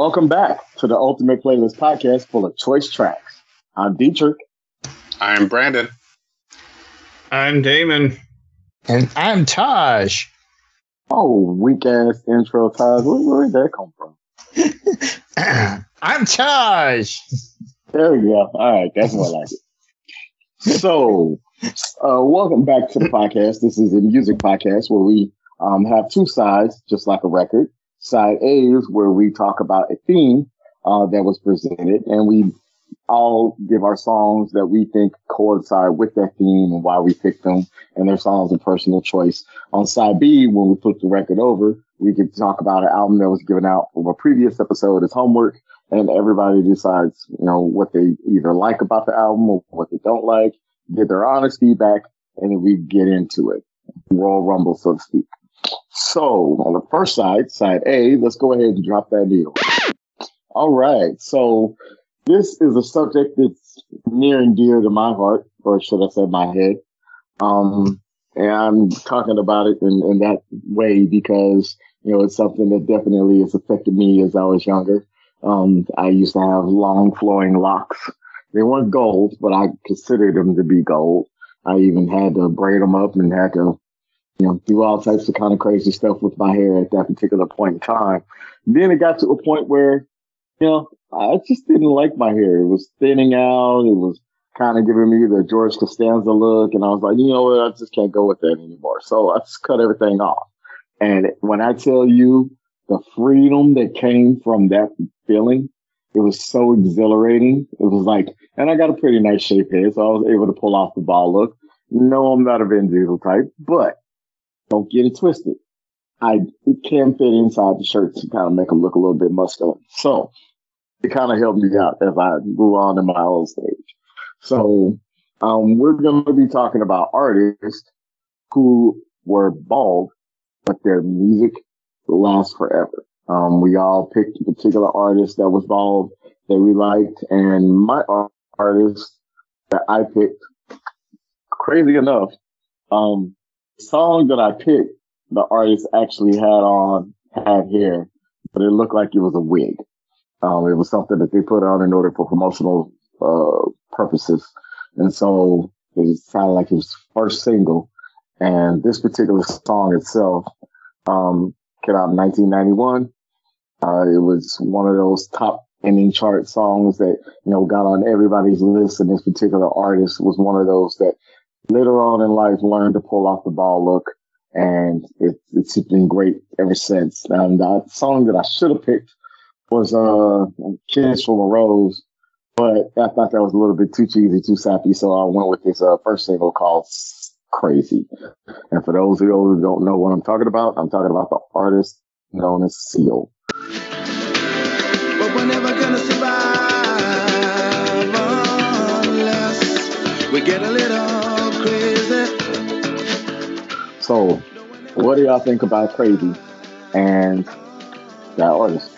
Welcome 0.00 0.28
back 0.28 0.60
to 0.76 0.86
the 0.86 0.96
Ultimate 0.96 1.42
Playlist 1.42 1.76
podcast 1.76 2.26
full 2.26 2.46
of 2.46 2.56
choice 2.56 2.90
tracks. 2.90 3.42
I'm 3.76 3.98
Deitrek. 3.98 4.36
I'm 5.20 5.46
Brandon. 5.46 5.90
I'm 7.30 7.60
Damon. 7.60 8.16
And 8.88 9.10
I'm 9.14 9.44
Taj. 9.44 10.24
Oh, 11.10 11.52
weak 11.52 11.84
ass 11.84 12.22
intro, 12.26 12.70
Taj. 12.70 13.04
Where, 13.04 13.20
where 13.20 13.44
did 13.44 13.52
that 13.52 13.72
come 13.76 13.92
from? 13.98 15.84
I'm 16.02 16.24
Taj. 16.24 17.18
There 17.92 18.14
we 18.14 18.22
go. 18.22 18.50
All 18.54 18.72
right, 18.72 18.90
that's 18.96 19.12
more 19.12 19.28
like 19.28 19.48
it. 19.52 20.78
So, 20.80 21.38
uh, 21.62 22.24
welcome 22.24 22.64
back 22.64 22.88
to 22.92 22.98
the 23.00 23.10
podcast. 23.10 23.60
This 23.60 23.76
is 23.76 23.92
a 23.92 24.00
music 24.00 24.38
podcast 24.38 24.88
where 24.88 25.04
we 25.04 25.30
um, 25.60 25.84
have 25.84 26.08
two 26.08 26.24
sides, 26.24 26.82
just 26.88 27.06
like 27.06 27.22
a 27.22 27.28
record. 27.28 27.68
Side 28.00 28.42
A's 28.42 28.88
where 28.88 29.10
we 29.10 29.30
talk 29.30 29.60
about 29.60 29.90
a 29.90 29.96
theme 30.06 30.50
uh, 30.84 31.06
that 31.06 31.22
was 31.22 31.38
presented, 31.38 32.06
and 32.06 32.26
we 32.26 32.52
all 33.08 33.56
give 33.68 33.84
our 33.84 33.96
songs 33.96 34.52
that 34.52 34.66
we 34.66 34.84
think 34.86 35.12
coincide 35.28 35.98
with 35.98 36.14
that 36.14 36.32
theme 36.38 36.72
and 36.72 36.82
why 36.82 36.98
we 36.98 37.12
picked 37.12 37.42
them, 37.42 37.66
and 37.96 38.08
their 38.08 38.16
songs 38.16 38.52
of 38.52 38.62
personal 38.62 39.02
choice. 39.02 39.44
On 39.72 39.86
side 39.86 40.18
B, 40.18 40.46
when 40.46 40.68
we 40.68 40.76
put 40.76 41.00
the 41.00 41.08
record 41.08 41.38
over, 41.38 41.78
we 41.98 42.14
can 42.14 42.30
talk 42.32 42.60
about 42.60 42.82
an 42.82 42.88
album 42.88 43.18
that 43.18 43.28
was 43.28 43.42
given 43.42 43.66
out 43.66 43.88
from 43.92 44.06
a 44.06 44.14
previous 44.14 44.58
episode 44.60 45.04
as 45.04 45.12
homework, 45.12 45.60
and 45.90 46.08
everybody 46.08 46.62
decides, 46.62 47.26
you 47.28 47.44
know, 47.44 47.60
what 47.60 47.92
they 47.92 48.16
either 48.26 48.54
like 48.54 48.80
about 48.80 49.06
the 49.06 49.14
album 49.14 49.48
or 49.50 49.62
what 49.68 49.90
they 49.90 49.98
don't 50.02 50.24
like, 50.24 50.54
give 50.94 51.08
their 51.08 51.26
honest 51.26 51.60
feedback, 51.60 52.02
and 52.38 52.50
then 52.50 52.62
we 52.62 52.76
get 52.76 53.08
into 53.08 53.50
it. 53.50 53.62
Royal 54.10 54.42
Rumble, 54.42 54.76
so 54.76 54.94
to 54.94 55.00
speak. 55.00 55.26
So 56.00 56.56
on 56.64 56.72
the 56.72 56.86
first 56.90 57.14
side, 57.14 57.52
side 57.52 57.82
A, 57.86 58.16
let's 58.16 58.36
go 58.36 58.52
ahead 58.52 58.64
and 58.64 58.84
drop 58.84 59.10
that 59.10 59.26
needle. 59.26 59.54
All 60.50 60.70
right. 60.70 61.20
So 61.20 61.76
this 62.24 62.60
is 62.60 62.74
a 62.74 62.82
subject 62.82 63.36
that's 63.36 63.82
near 64.06 64.38
and 64.38 64.56
dear 64.56 64.80
to 64.80 64.90
my 64.90 65.12
heart, 65.12 65.44
or 65.62 65.80
should 65.80 66.04
I 66.04 66.08
say 66.08 66.26
my 66.26 66.46
head. 66.46 66.76
Um, 67.40 68.00
and 68.34 68.50
I'm 68.50 68.90
talking 68.90 69.38
about 69.38 69.66
it 69.66 69.78
in, 69.82 70.02
in 70.04 70.18
that 70.20 70.42
way 70.68 71.04
because, 71.04 71.76
you 72.02 72.12
know, 72.12 72.22
it's 72.22 72.36
something 72.36 72.70
that 72.70 72.86
definitely 72.86 73.40
has 73.40 73.54
affected 73.54 73.94
me 73.94 74.22
as 74.22 74.34
I 74.34 74.44
was 74.44 74.66
younger. 74.66 75.06
Um, 75.42 75.86
I 75.96 76.08
used 76.08 76.32
to 76.32 76.40
have 76.40 76.64
long 76.64 77.14
flowing 77.14 77.58
locks. 77.58 78.10
They 78.52 78.62
weren't 78.62 78.90
gold, 78.90 79.36
but 79.40 79.52
I 79.52 79.66
considered 79.86 80.34
them 80.34 80.56
to 80.56 80.64
be 80.64 80.82
gold. 80.82 81.28
I 81.66 81.76
even 81.76 82.08
had 82.08 82.34
to 82.34 82.48
braid 82.48 82.82
them 82.82 82.94
up 82.94 83.16
and 83.16 83.32
had 83.32 83.52
to 83.54 83.79
you 84.40 84.46
know, 84.46 84.62
do 84.64 84.82
all 84.82 85.02
types 85.02 85.28
of 85.28 85.34
kind 85.34 85.52
of 85.52 85.58
crazy 85.58 85.90
stuff 85.90 86.22
with 86.22 86.38
my 86.38 86.54
hair 86.54 86.80
at 86.80 86.90
that 86.92 87.08
particular 87.08 87.46
point 87.46 87.74
in 87.74 87.80
time. 87.80 88.24
Then 88.66 88.90
it 88.90 88.96
got 88.96 89.18
to 89.18 89.26
a 89.26 89.42
point 89.42 89.68
where, 89.68 90.06
you 90.60 90.66
know, 90.66 90.88
I 91.12 91.38
just 91.46 91.68
didn't 91.68 91.82
like 91.82 92.16
my 92.16 92.32
hair. 92.32 92.60
It 92.60 92.66
was 92.66 92.90
thinning 92.98 93.34
out. 93.34 93.80
It 93.80 93.96
was 93.96 94.18
kind 94.56 94.78
of 94.78 94.86
giving 94.86 95.10
me 95.10 95.26
the 95.26 95.44
George 95.44 95.76
Costanza 95.76 96.32
look. 96.32 96.72
And 96.72 96.82
I 96.82 96.88
was 96.88 97.02
like, 97.02 97.18
you 97.18 97.28
know 97.28 97.42
what? 97.42 97.60
I 97.60 97.76
just 97.76 97.92
can't 97.92 98.12
go 98.12 98.24
with 98.24 98.40
that 98.40 98.58
anymore. 98.58 99.00
So 99.02 99.30
I 99.30 99.40
just 99.40 99.62
cut 99.62 99.80
everything 99.80 100.22
off. 100.22 100.48
And 101.02 101.32
when 101.40 101.60
I 101.60 101.74
tell 101.74 102.06
you 102.06 102.50
the 102.88 102.98
freedom 103.14 103.74
that 103.74 103.94
came 103.94 104.40
from 104.42 104.68
that 104.68 104.88
feeling, 105.26 105.68
it 106.14 106.20
was 106.20 106.42
so 106.42 106.72
exhilarating. 106.72 107.68
It 107.72 107.84
was 107.84 108.06
like, 108.06 108.28
and 108.56 108.70
I 108.70 108.76
got 108.76 108.90
a 108.90 108.94
pretty 108.94 109.20
nice 109.20 109.42
shape 109.42 109.70
head, 109.70 109.94
so 109.94 110.00
I 110.00 110.18
was 110.18 110.26
able 110.32 110.46
to 110.46 110.58
pull 110.58 110.74
off 110.74 110.94
the 110.94 111.02
ball 111.02 111.32
look. 111.32 111.56
No, 111.90 112.32
I'm 112.32 112.44
not 112.44 112.62
a 112.62 112.64
Vin 112.64 112.90
Diesel 112.90 113.18
type, 113.18 113.52
but 113.58 113.96
don't 114.70 114.90
get 114.90 115.04
it 115.04 115.18
twisted. 115.18 115.56
I 116.22 116.40
it 116.66 116.76
can 116.84 117.16
fit 117.16 117.34
inside 117.34 117.78
the 117.78 117.84
shirt 117.84 118.14
to 118.16 118.28
kind 118.28 118.46
of 118.46 118.52
make 118.52 118.68
them 118.68 118.80
look 118.80 118.94
a 118.94 118.98
little 118.98 119.14
bit 119.14 119.32
muscular. 119.32 119.74
So 119.90 120.30
it 121.02 121.08
kind 121.08 121.32
of 121.32 121.38
helped 121.38 121.58
me 121.58 121.76
out 121.78 121.98
as 122.02 122.16
I 122.16 122.38
grew 122.56 122.76
on 122.76 122.98
in 122.98 123.06
my 123.06 123.20
own 123.20 123.46
stage. 123.46 123.94
So 124.40 124.98
um, 125.40 125.78
we're 125.78 125.94
going 125.94 126.24
to 126.24 126.32
be 126.32 126.46
talking 126.46 126.82
about 126.82 127.10
artists 127.12 127.90
who 128.52 129.00
were 129.24 129.50
bald, 129.50 130.10
but 130.64 130.76
their 130.84 131.02
music 131.02 131.52
lasts 132.06 132.54
forever. 132.56 133.04
Um, 133.28 133.60
we 133.60 133.76
all 133.76 134.10
picked 134.12 134.38
a 134.40 134.44
particular 134.44 134.94
artist 134.94 135.36
that 135.36 135.48
was 135.48 135.64
bald 135.64 136.10
that 136.48 136.56
we 136.56 136.74
liked, 136.74 137.24
and 137.30 137.78
my 137.78 138.02
artist 138.58 139.16
that 139.70 139.82
I 139.88 140.02
picked, 140.02 140.42
crazy 141.50 141.96
enough, 141.96 142.32
um, 142.90 143.36
song 143.80 144.28
that 144.28 144.38
I 144.38 144.52
picked, 144.52 144.94
the 145.30 145.44
artist 145.50 145.88
actually 145.94 146.36
had 146.36 146.44
on, 146.44 147.14
had 147.34 147.70
hair, 147.70 148.08
but 148.52 148.62
it 148.62 148.70
looked 148.70 148.94
like 148.94 149.14
it 149.14 149.20
was 149.20 149.34
a 149.34 149.40
wig. 149.40 149.76
Um, 150.42 150.66
it 150.66 150.74
was 150.74 150.90
something 150.90 151.18
that 151.18 151.32
they 151.32 151.42
put 151.42 151.62
on 151.62 151.82
in 151.82 151.92
order 151.92 152.12
for 152.16 152.28
promotional, 152.28 152.92
uh, 153.20 153.70
purposes. 153.94 154.46
And 154.96 155.12
so 155.12 155.72
it 155.96 156.18
sounded 156.18 156.52
like 156.52 156.68
his 156.68 156.96
first 157.14 157.44
single. 157.44 157.90
And 158.40 158.82
this 158.82 159.00
particular 159.00 159.42
song 159.42 159.94
itself, 159.94 160.46
um, 161.06 161.54
came 161.84 161.96
out 161.96 162.10
in 162.10 162.16
1991. 162.16 163.12
Uh, 163.82 164.02
it 164.08 164.20
was 164.20 164.56
one 164.60 164.88
of 164.88 164.96
those 164.96 165.28
top 165.28 165.66
ending 165.84 166.12
chart 166.12 166.48
songs 166.48 166.98
that, 166.98 167.16
you 167.44 167.52
know, 167.52 167.64
got 167.64 167.86
on 167.86 168.06
everybody's 168.06 168.60
list. 168.60 169.00
And 169.00 169.10
this 169.10 169.22
particular 169.22 169.68
artist 169.72 170.20
was 170.20 170.38
one 170.38 170.60
of 170.60 170.66
those 170.66 170.96
that 170.96 171.14
later 171.70 172.00
on 172.00 172.20
in 172.20 172.30
life 172.30 172.60
learned 172.62 172.94
to 172.94 173.00
pull 173.00 173.26
off 173.26 173.44
the 173.44 173.50
ball 173.50 173.84
look. 173.84 174.10
And 174.52 175.06
it, 175.20 175.40
it's 175.52 175.78
been 175.78 176.08
great 176.08 176.42
ever 176.58 176.74
since. 176.74 177.22
The 177.22 177.82
song 177.88 178.26
that 178.26 178.36
I 178.36 178.42
should 178.42 178.72
have 178.72 178.82
picked 178.82 179.14
was, 179.70 179.94
uh, 179.94 180.46
Kiss 180.88 181.24
from 181.24 181.38
a 181.38 181.46
Rose, 181.46 182.02
but 182.56 182.90
I 182.98 183.06
thought 183.14 183.30
that 183.30 183.42
was 183.42 183.54
a 183.54 183.56
little 183.56 183.76
bit 183.76 183.94
too 183.94 184.08
cheesy, 184.08 184.40
too 184.40 184.56
sappy. 184.56 184.92
So 184.92 185.12
I 185.12 185.24
went 185.24 185.48
with 185.48 185.62
this, 185.62 185.80
uh, 185.80 185.98
first 186.02 186.26
single 186.26 186.50
called 186.50 186.86
Crazy. 187.52 188.08
And 188.72 188.84
for 188.84 188.92
those 188.92 189.20
of 189.20 189.28
you 189.28 189.34
who 189.34 189.60
don't 189.60 189.84
know 189.84 189.96
what 189.96 190.10
I'm 190.10 190.22
talking 190.22 190.48
about, 190.48 190.74
I'm 190.76 190.90
talking 190.90 191.10
about 191.12 191.30
the 191.30 191.38
artist 191.54 192.00
known 192.32 192.64
as 192.64 192.76
Seal. 192.76 193.30
But 193.48 195.34
we're 195.34 195.46
never 195.46 195.70
gonna 195.80 195.98
survive 195.98 196.39
so, 204.10 204.34
what 204.96 205.14
do 205.14 205.22
y'all 205.22 205.38
think 205.38 205.62
about 205.62 205.94
Crazy 205.94 206.34
and 206.94 207.44
that 208.34 208.50
artist? 208.50 208.90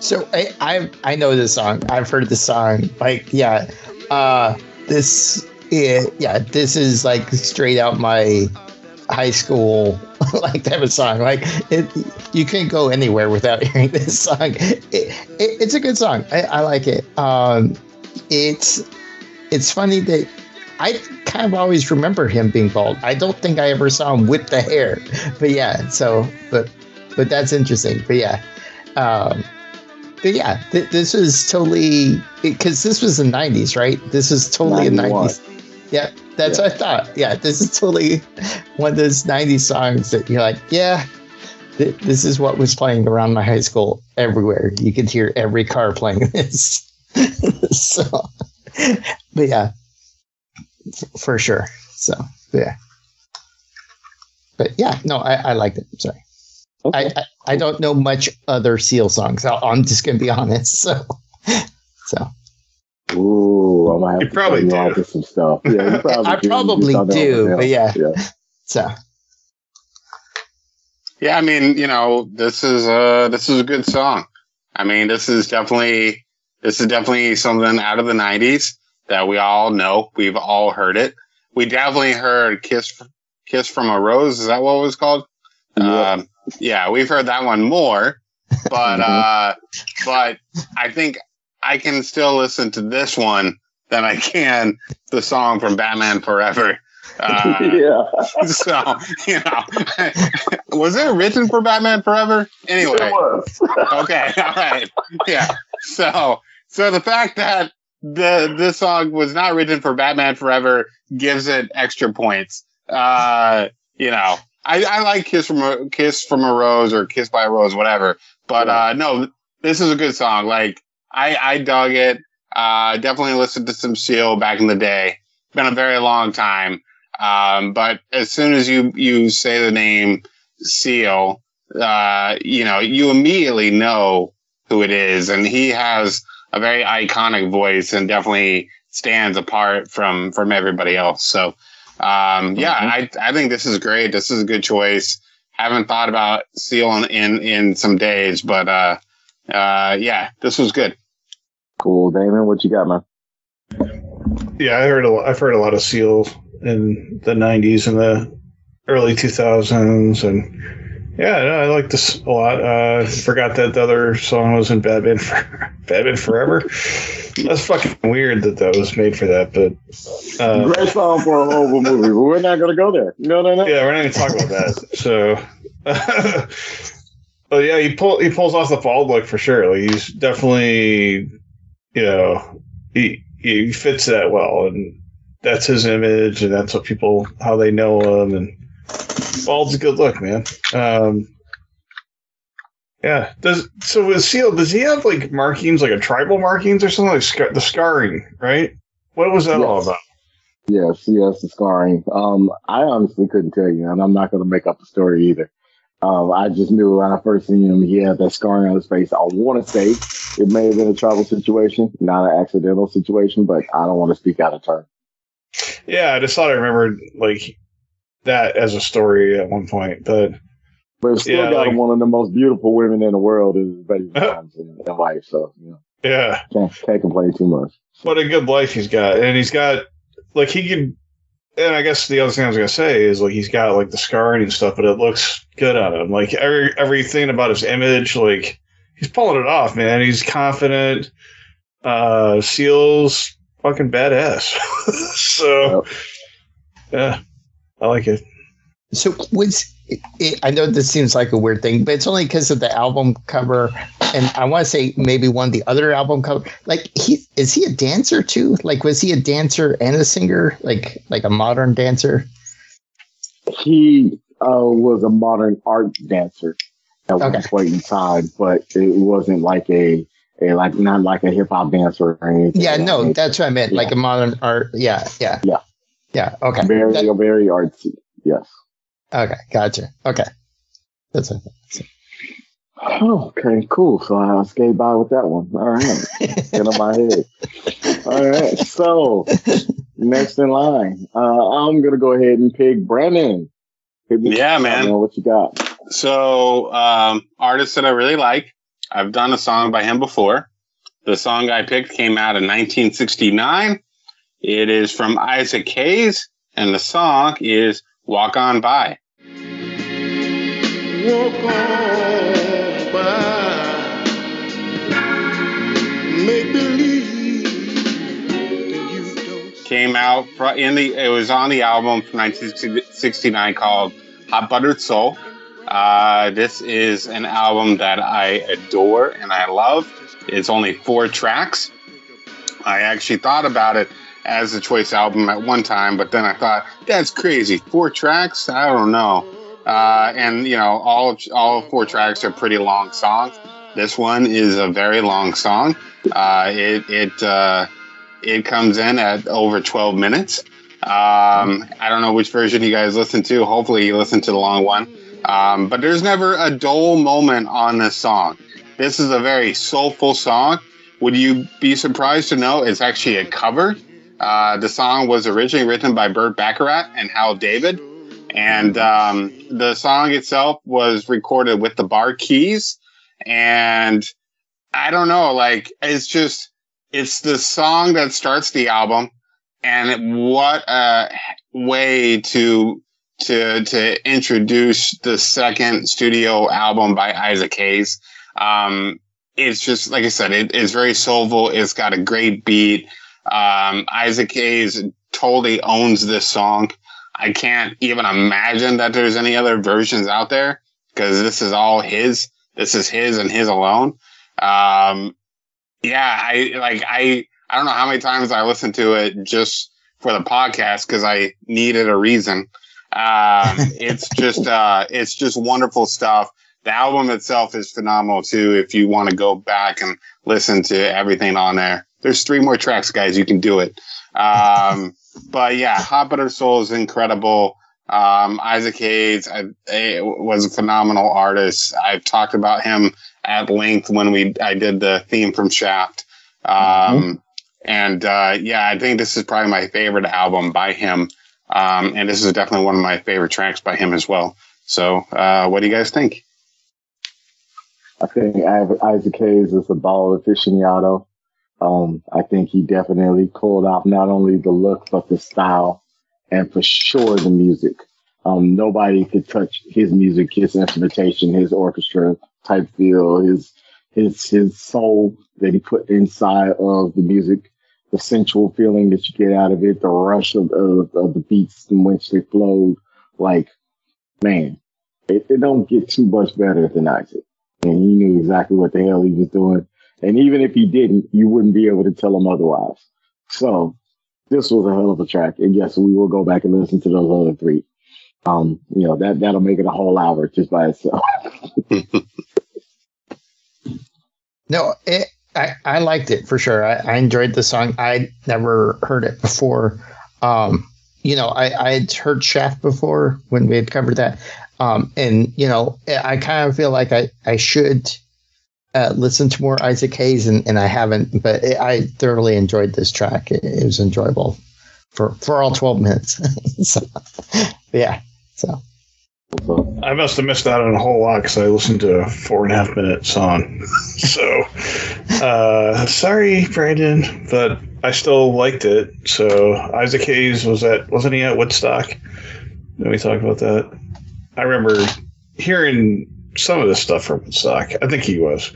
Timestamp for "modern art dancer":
265.08-266.56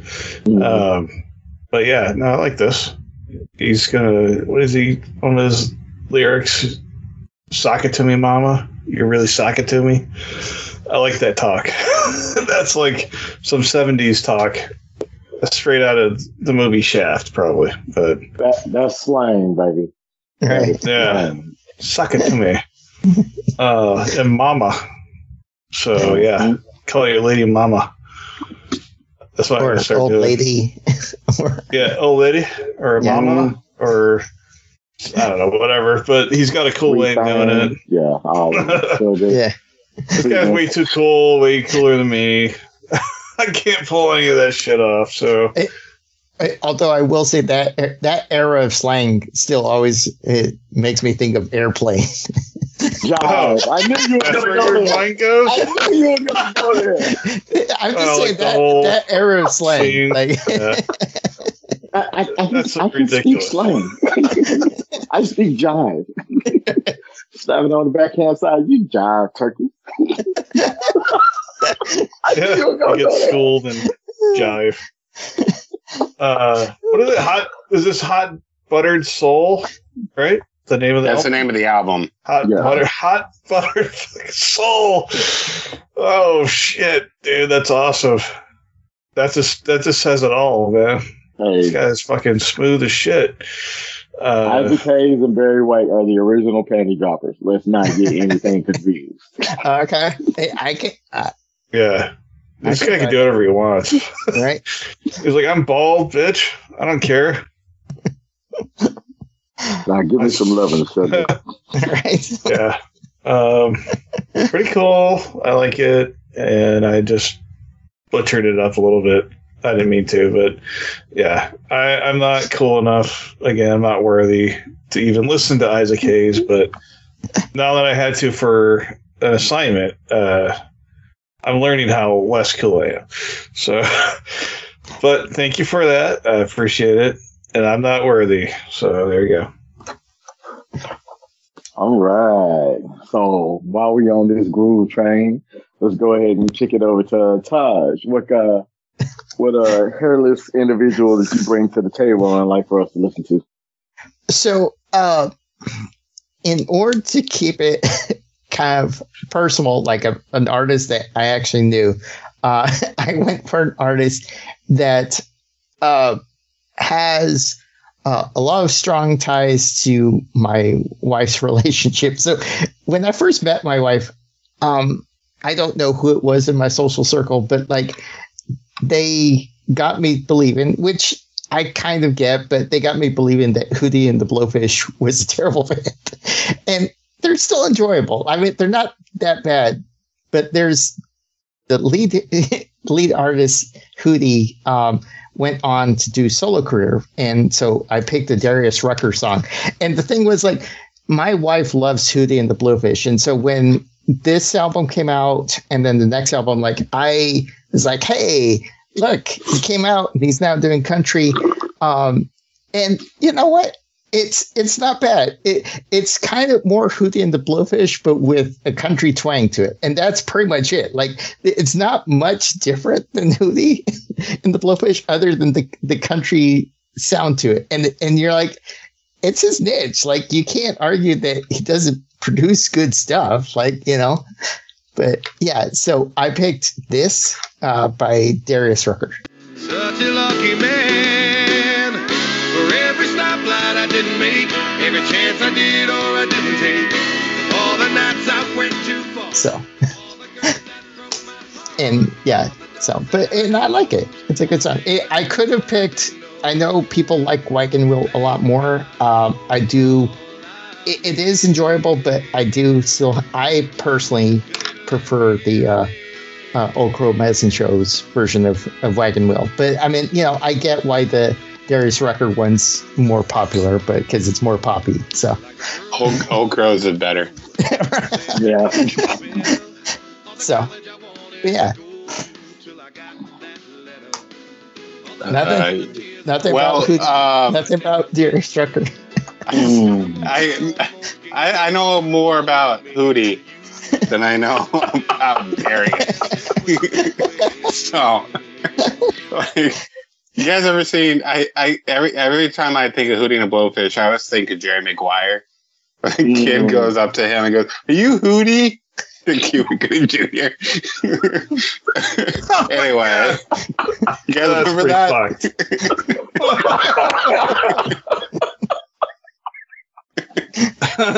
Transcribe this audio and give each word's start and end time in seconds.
mm, 0.44 0.62
Um, 0.64 1.24
but 1.70 1.86
yeah, 1.86 2.12
no, 2.16 2.26
I 2.26 2.36
like 2.36 2.56
this. 2.56 2.94
He's 3.58 3.86
gonna. 3.86 4.44
What 4.44 4.62
is 4.62 4.72
he? 4.72 4.96
One 5.20 5.38
of 5.38 5.44
his 5.44 5.74
lyrics. 6.10 6.78
Sock 7.50 7.84
it 7.84 7.92
to 7.94 8.04
me, 8.04 8.16
mama. 8.16 8.68
You're 8.86 9.06
really 9.06 9.26
sock 9.26 9.58
it 9.58 9.68
to 9.68 9.82
me. 9.82 10.06
I 10.90 10.98
like 10.98 11.18
that 11.20 11.36
talk. 11.36 11.66
That's 12.46 12.76
like 12.76 13.12
some 13.42 13.60
'70s 13.62 14.24
talk, 14.24 14.56
straight 15.52 15.82
out 15.82 15.98
of 15.98 16.22
the 16.40 16.52
movie 16.52 16.80
Shaft, 16.82 17.32
probably. 17.32 17.72
But 17.88 18.20
that, 18.38 18.62
that's 18.66 19.00
slang, 19.00 19.54
baby. 19.54 19.92
right. 20.42 20.76
yeah, 20.84 21.34
sock 21.78 22.14
it 22.14 22.28
to 22.28 22.34
me. 22.36 22.56
Uh, 23.58 24.06
and 24.16 24.30
mama. 24.30 24.72
So 25.72 26.14
yeah, 26.14 26.54
call 26.86 27.08
your 27.08 27.20
lady 27.20 27.44
mama. 27.44 27.94
That's 29.36 29.48
what 29.48 29.60
I'm 29.60 29.64
Or 29.64 29.68
gonna 29.70 29.78
an 29.78 29.84
start 29.84 30.00
old 30.00 30.10
doing. 30.12 30.22
lady. 30.22 30.76
Yeah, 31.72 31.96
old 31.98 32.20
lady 32.20 32.46
or 32.78 33.00
Yeah. 33.02 33.18
mama 33.18 33.62
or 33.78 34.22
I 35.16 35.28
don't 35.30 35.38
know, 35.38 35.48
whatever. 35.58 36.04
But 36.06 36.30
he's 36.30 36.50
got 36.50 36.66
a 36.66 36.72
cool 36.72 36.94
way 36.96 37.16
of 37.16 37.24
doing 37.24 37.48
it. 37.48 37.78
Yeah. 37.88 38.18
Oh, 38.24 38.52
so 38.98 39.16
good. 39.16 39.32
yeah. 39.32 39.52
This 40.08 40.26
guy's 40.26 40.50
way 40.50 40.66
too 40.66 40.84
cool, 40.86 41.40
way 41.40 41.62
cooler 41.62 41.96
than 41.96 42.08
me. 42.10 42.54
I 43.38 43.46
can't 43.46 43.86
pull 43.88 44.12
any 44.12 44.28
of 44.28 44.36
that 44.36 44.52
shit 44.52 44.80
off. 44.80 45.10
So 45.12 45.52
I- 45.56 46.58
Although 46.62 46.90
I 46.90 47.02
will 47.02 47.24
say 47.24 47.40
that 47.40 48.00
that 48.02 48.26
era 48.30 48.64
of 48.64 48.74
slang 48.74 49.28
still 49.32 49.64
always 49.66 50.08
it 50.22 50.54
makes 50.72 51.02
me 51.02 51.12
think 51.14 51.36
of 51.36 51.52
airplane. 51.54 52.04
Jive. 53.02 53.68
I 53.70 53.86
knew 53.86 53.96
you 54.08 54.14
were 54.18 54.20
going 54.20 54.34
to 54.34 54.40
where 54.40 54.54
go 54.56 54.86
there. 54.86 55.14
goes. 55.14 55.48
I 55.50 55.64
knew 55.90 55.96
you 55.96 56.10
were 56.10 56.16
going 56.16 56.26
to 56.26 56.52
go 56.54 56.74
there. 56.74 56.96
I'm 57.80 57.92
just 57.92 58.08
Oh, 58.08 58.16
saying 58.16 58.28
like 58.28 58.38
that 58.38 58.54
whole 58.54 58.82
that 58.84 59.04
era 59.12 59.42
of 59.42 59.50
slang. 59.50 59.82
scene. 59.82 60.10
Like, 60.10 60.38
Yeah. 60.48 60.80
I, 61.94 62.00
I, 62.00 62.20
I, 62.20 62.24
can- 62.24 62.52
That's 62.54 62.76
I 62.78 62.88
can 62.88 63.06
speak 63.06 63.42
slang. 63.42 63.90
I 65.10 65.22
speak 65.24 65.58
jive. 65.58 66.06
Slapping 67.34 67.72
on 67.72 67.84
the 67.84 67.98
backhand 67.98 68.38
side, 68.38 68.62
you 68.68 68.84
jive 68.86 69.34
turkey. 69.36 69.68
I 72.24 72.34
knew 72.34 72.42
Yeah, 72.42 72.56
you 72.56 72.66
were 72.68 72.76
going 72.78 72.98
to 72.98 73.04
get 73.04 73.28
schooled 73.28 73.66
and 73.66 73.90
jive. 74.36 74.78
Uh, 76.18 76.72
what 76.82 77.00
is 77.02 77.10
it? 77.10 77.18
Hot? 77.18 77.48
Is 77.70 77.84
this 77.84 78.00
hot 78.00 78.38
buttered 78.68 79.06
soul? 79.06 79.66
Right? 80.16 80.40
The 80.66 80.78
name 80.78 80.94
of 80.96 81.02
the 81.02 81.08
That's 81.08 81.24
the 81.24 81.30
name 81.30 81.48
of 81.48 81.56
the 81.56 81.64
album. 81.66 82.10
Hot 82.24 82.48
Yeah. 82.48 82.58
butter, 82.58 82.84
hot 82.86 83.30
buttered 83.48 83.92
fucking 83.92 84.30
soul. 84.30 85.08
Oh 85.96 86.46
shit, 86.46 87.08
dude, 87.22 87.50
that's 87.50 87.70
awesome. 87.70 88.20
That 89.14 89.32
just 89.32 89.64
that 89.66 89.82
just 89.82 90.00
says 90.00 90.22
it 90.22 90.30
all, 90.32 90.70
man. 90.70 91.00
This 91.38 91.66
Hey, 91.66 91.72
guy's 91.72 92.00
fucking 92.00 92.38
smooth 92.38 92.82
as 92.84 92.92
shit. 92.92 93.42
Uh, 94.20 94.62
Isaac 94.64 94.80
Hayes 94.80 95.20
and 95.20 95.34
Barry 95.34 95.64
White 95.64 95.88
are 95.90 96.06
the 96.06 96.18
original 96.18 96.64
panty 96.64 96.96
droppers. 96.96 97.34
Let's 97.40 97.66
not 97.66 97.86
get 97.96 98.12
anything 98.12 98.62
confused. 98.72 99.20
okay, 99.64 100.10
Hey, 100.36 100.52
I 100.60 100.74
can 100.74 100.90
uh, 101.12 101.30
yeah, 101.72 102.12
this 102.60 102.82
I 102.82 102.86
guy 102.86 102.90
can- 102.92 103.00
can 103.00 103.10
do 103.10 103.18
whatever 103.18 103.42
he 103.42 103.48
wants. 103.48 103.94
right. 104.36 104.62
He's 105.00 105.26
like, 105.34 105.46
I'm 105.46 105.64
bald, 105.64 106.12
bitch. 106.12 106.54
I 106.78 106.84
don't 106.84 107.00
care. 107.00 107.44
Now 109.86 110.02
give 110.02 110.20
me 110.20 110.28
some 110.30 110.50
love 110.50 110.72
and 110.72 110.88
sugar. 110.88 111.24
right. 111.74 112.40
yeah. 112.46 112.78
Um, 113.24 113.76
pretty 114.48 114.70
cool. 114.70 115.42
I 115.44 115.52
like 115.52 115.78
it, 115.78 116.16
and 116.36 116.84
I 116.84 117.00
just 117.00 117.38
butchered 118.10 118.44
it 118.44 118.58
up 118.58 118.76
a 118.76 118.80
little 118.80 119.02
bit. 119.02 119.30
I 119.64 119.72
didn't 119.72 119.90
mean 119.90 120.06
to, 120.06 120.32
but 120.32 120.58
yeah, 121.12 121.52
I, 121.70 122.00
I'm 122.00 122.18
not 122.18 122.50
cool 122.50 122.78
enough. 122.78 123.36
Again, 123.42 123.72
I'm 123.72 123.80
not 123.80 124.02
worthy 124.02 124.56
to 124.90 125.00
even 125.00 125.26
listen 125.26 125.58
to 125.60 125.70
Isaac 125.70 126.00
Hayes. 126.00 126.40
But 126.48 126.70
now 127.54 127.74
that 127.74 127.86
I 127.86 127.94
had 127.94 128.16
to 128.16 128.32
for 128.32 128.98
an 129.20 129.32
assignment, 129.34 129.94
uh, 130.10 130.58
I'm 131.44 131.60
learning 131.60 131.88
how 131.88 132.14
less 132.14 132.54
cool 132.54 132.80
I 132.82 132.86
am. 132.86 133.06
So, 133.54 133.82
but 135.00 135.30
thank 135.30 135.58
you 135.58 135.64
for 135.64 135.86
that. 135.86 136.26
I 136.26 136.36
appreciate 136.36 136.98
it, 136.98 137.16
and 137.54 137.66
I'm 137.66 137.80
not 137.80 138.04
worthy. 138.04 138.50
So 138.70 139.08
there 139.08 139.26
you 139.26 139.28
go. 139.28 139.52
All 141.74 141.98
right. 141.98 142.80
So 143.08 143.60
while 143.64 143.94
we're 143.94 144.12
on 144.12 144.28
this 144.28 144.48
groove 144.48 144.90
train, 144.90 145.42
let's 145.80 145.96
go 145.96 146.14
ahead 146.14 146.36
and 146.36 146.52
kick 146.52 146.72
it 146.72 146.82
over 146.82 147.02
to 147.04 147.42
Taj. 147.44 148.04
What 148.04 148.30
uh 148.30 148.62
what 149.36 149.54
a 149.54 149.90
hairless 149.98 150.54
individual 150.54 151.16
that 151.16 151.32
you 151.32 151.44
bring 151.44 151.68
to 151.70 151.82
the 151.82 151.90
table 151.90 152.38
and 152.38 152.48
like 152.48 152.68
for 152.68 152.80
us 152.80 152.92
to 152.92 152.98
listen 152.98 153.24
to. 153.24 153.44
So, 154.30 154.74
uh, 154.92 155.30
in 156.44 156.64
order 156.68 157.00
to 157.00 157.22
keep 157.22 157.60
it 157.60 157.84
kind 158.50 158.86
of 158.86 159.02
personal, 159.30 159.82
like 159.82 160.04
a, 160.04 160.20
an 160.32 160.48
artist 160.48 160.88
that 160.90 161.06
I 161.16 161.26
actually 161.26 161.62
knew, 161.62 161.94
uh, 162.42 162.70
I 162.98 163.14
went 163.16 163.48
for 163.48 163.62
an 163.62 163.74
artist 163.78 164.30
that 164.68 165.20
uh, 165.80 166.18
has 166.76 167.56
uh, 168.04 168.28
a 168.34 168.40
lot 168.40 168.64
of 168.64 168.70
strong 168.70 169.18
ties 169.18 169.82
to 169.82 170.20
my 170.34 170.82
wife's 171.00 171.42
relationship. 171.42 172.18
So, 172.18 172.36
when 172.84 173.04
I 173.04 173.12
first 173.12 173.42
met 173.42 173.64
my 173.64 173.78
wife, 173.78 174.10
um, 174.60 175.06
I 175.44 175.54
don't 175.54 175.76
know 175.76 175.92
who 175.92 176.10
it 176.16 176.22
was 176.22 176.48
in 176.48 176.56
my 176.56 176.68
social 176.68 177.04
circle, 177.04 177.40
but 177.40 177.68
like 177.68 178.00
they 178.82 179.48
got 179.74 180.00
me 180.00 180.18
believing, 180.18 180.74
which 180.74 181.14
I 181.50 181.64
kind 181.64 182.04
of 182.04 182.16
get, 182.16 182.48
but 182.48 182.70
they 182.70 182.80
got 182.80 182.98
me 182.98 183.08
believing 183.08 183.52
that 183.52 183.70
Hootie 183.70 184.08
and 184.08 184.20
the 184.20 184.26
Blowfish 184.26 184.90
was 185.00 185.20
a 185.20 185.26
terrible 185.26 185.64
band. 185.68 185.88
And 186.66 186.90
they're 187.20 187.36
still 187.36 187.66
enjoyable. 187.66 188.24
I 188.28 188.36
mean, 188.36 188.54
they're 188.58 188.68
not 188.68 188.94
that 189.20 189.44
bad, 189.44 189.84
but 190.30 190.52
there's 190.52 190.98
the 191.68 191.78
lead 191.78 192.28
lead 192.84 193.12
artist 193.12 193.76
Hootie 193.98 194.66
um, 194.66 195.00
went 195.36 195.60
on 195.64 195.96
to 195.96 196.10
do 196.10 196.28
solo 196.28 196.62
career, 196.62 197.02
and 197.16 197.54
so 197.54 197.86
I 197.90 198.00
picked 198.00 198.30
a 198.30 198.36
Darius 198.36 198.82
Rucker 198.82 199.12
song. 199.12 199.44
And 199.80 199.96
the 199.96 200.02
thing 200.02 200.24
was 200.24 200.44
like, 200.44 200.68
my 201.08 201.34
wife 201.34 201.74
loves 201.74 202.08
Hootie 202.10 202.38
and 202.38 202.50
the 202.50 202.54
Blowfish. 202.54 203.06
and 203.06 203.20
so 203.20 203.34
when 203.34 203.84
this 204.06 204.54
album 204.54 204.88
came 204.88 205.08
out, 205.08 205.58
and 205.70 205.86
then 205.86 205.98
the 205.98 206.06
next 206.06 206.32
album, 206.32 206.60
like 206.60 206.80
I 206.92 207.46
was 207.72 207.86
like, 207.86 208.02
hey, 208.02 208.64
look, 208.96 209.28
he 209.28 209.60
came 209.60 209.84
out 209.84 210.14
and 210.14 210.24
he's 210.24 210.40
now 210.40 210.56
doing 210.56 210.82
country. 210.82 211.32
Um, 211.80 212.28
and 212.74 213.00
you 213.20 213.32
know 213.32 213.46
what? 213.46 213.76
It's 214.12 214.52
it's 214.56 214.78
not 214.78 215.00
bad. 215.00 215.38
It 215.44 215.82
it's 215.90 216.18
kind 216.18 216.52
of 216.52 216.64
more 216.66 216.88
Hootie 216.88 217.22
and 217.22 217.32
the 217.32 217.38
Blowfish, 217.38 218.02
but 218.02 218.16
with 218.16 218.58
a 218.66 218.72
country 218.72 219.12
twang 219.12 219.48
to 219.50 219.64
it, 219.64 219.78
and 219.82 219.96
that's 219.96 220.20
pretty 220.20 220.48
much 220.48 220.72
it. 220.72 220.94
Like 220.94 221.34
it's 221.42 221.74
not 221.74 222.06
much 222.06 222.50
different 222.54 223.10
than 223.14 223.30
Hootie 223.30 223.84
and 224.44 224.54
the 224.54 224.58
Blowfish, 224.58 225.02
other 225.08 225.34
than 225.34 225.54
the 225.54 225.68
the 225.82 225.98
country 225.98 226.70
sound 226.96 227.38
to 227.40 227.52
it. 227.52 227.66
And 227.70 227.94
and 228.02 228.18
you're 228.18 228.34
like, 228.34 228.58
it's 229.22 229.40
his 229.40 229.60
niche. 229.60 230.04
Like 230.04 230.30
you 230.30 230.44
can't 230.44 230.76
argue 230.78 231.14
that 231.16 231.44
he 231.50 231.60
doesn't 231.60 232.02
produce 232.20 232.68
good 232.68 232.94
stuff. 232.94 233.56
Like 233.56 233.86
you 233.86 233.96
know, 233.96 234.24
but 234.94 235.26
yeah. 235.40 235.70
So 235.72 236.12
I 236.16 236.30
picked 236.30 236.88
this 236.90 237.34
uh, 237.62 237.88
by 237.88 238.32
Darius 238.44 238.86
Rucker. 238.86 239.14
Such 239.56 240.02
a 240.02 240.10
lucky 240.10 240.54
man. 240.56 241.21
Didn't 243.92 244.18
make, 244.18 244.50
every 244.80 245.00
chance 245.00 245.42
I 245.42 245.52
did 245.54 245.90
or 245.90 245.92
I 245.92 246.24
didn't 246.24 246.58
take, 246.58 246.90
all 247.54 247.76
the 247.76 247.88
nights 247.92 248.26
I 248.26 248.56
went 248.56 248.72
too 248.86 249.02
far. 249.12 249.32
So, 249.34 249.60
and 251.78 252.10
yeah, 252.24 252.50
so 252.80 253.04
but 253.12 253.30
and 253.32 253.54
I 253.54 253.66
like 253.66 253.92
it. 253.92 254.08
It's 254.30 254.40
a 254.40 254.46
good 254.46 254.62
song. 254.62 254.78
It, 254.86 255.06
I 255.10 255.24
could 255.24 255.50
have 255.50 255.68
picked. 255.68 256.14
I 256.42 256.54
know 256.54 256.82
people 256.82 257.18
like 257.18 257.50
Wagon 257.50 257.90
Wheel 257.90 258.08
a 258.14 258.18
lot 258.18 258.42
more. 258.42 258.86
Um, 258.98 259.38
I 259.50 259.60
do. 259.60 260.08
It, 260.86 261.04
it 261.04 261.18
is 261.18 261.44
enjoyable, 261.44 261.96
but 261.96 262.22
I 262.32 262.44
do 262.44 262.80
still. 262.80 263.22
I 263.34 263.68
personally 263.76 264.42
prefer 264.86 265.36
the 265.36 265.66
uh, 265.66 265.86
uh, 266.54 266.72
Old 266.74 266.94
Crow 266.94 267.12
Medicine 267.12 267.50
Show's 267.50 268.00
version 268.00 268.46
of, 268.46 268.66
of 268.82 268.96
Wagon 268.96 269.28
Wheel. 269.28 269.50
But 269.58 269.78
I 269.80 269.88
mean, 269.88 270.08
you 270.12 270.22
know, 270.22 270.38
I 270.40 270.54
get 270.54 270.84
why 270.86 271.04
the 271.04 271.36
Darius 271.68 272.00
Rucker 272.00 272.30
one's 272.30 272.84
more 272.96 273.22
popular, 273.22 273.78
but 273.80 274.02
because 274.02 274.28
it's 274.28 274.42
more 274.42 274.58
poppy. 274.58 274.98
So, 275.14 275.36
Old, 275.98 276.26
Old 276.30 276.50
Crows 276.50 276.84
is 276.84 276.98
better. 276.98 277.30
Yeah. 278.40 278.68
so 280.36 280.66
yeah, 281.44 281.72
nothing, 285.30 285.88
Uh, 285.90 286.22
nothing 286.26 286.54
well, 286.54 286.78
about 286.78 286.86
who, 286.86 286.98
um, 287.00 287.52
nothing 287.52 287.80
about 287.80 288.12
Darius 288.12 288.56
Rucker. 288.56 288.84
I, 289.46 290.74
I 291.32 291.66
I 291.66 291.70
know 291.70 292.00
more 292.00 292.38
about 292.38 292.84
Hootie 292.84 293.40
than 294.08 294.22
I 294.22 294.36
know 294.36 294.68
about 294.72 295.56
Darius. 295.56 296.48
so, 297.74 298.24
like, 299.30 299.88
you 300.34 300.44
guys 300.44 300.64
ever 300.64 300.84
seen? 300.84 301.22
I, 301.24 301.46
I 301.56 301.78
every 301.86 302.12
every 302.16 302.48
time 302.50 302.76
I 302.76 302.90
think 302.90 303.10
of 303.10 303.18
Hootie 303.18 303.40
and 303.40 303.50
the 303.50 303.54
Blowfish, 303.56 303.96
I 303.98 304.06
always 304.06 304.26
think 304.28 304.50
of 304.50 304.58
Jerry 304.58 304.82
Maguire. 304.82 305.44
The 306.02 306.10
kid 306.34 306.62
Mm. 306.62 306.70
goes 306.70 306.96
up 306.96 307.12
to 307.14 307.28
him 307.28 307.44
and 307.44 307.54
goes, 307.54 307.70
"Are 307.88 307.94
you 307.94 308.18
Hootie?" 308.18 308.80
The 309.24 309.36
Cuba 309.36 309.76
Gooding 309.76 310.08
Jr. 310.08 310.50
anyway, 312.72 313.36
you 314.26 314.34
guys 314.34 314.48
That's 314.48 314.68
remember 314.68 314.88
that? 314.88 315.22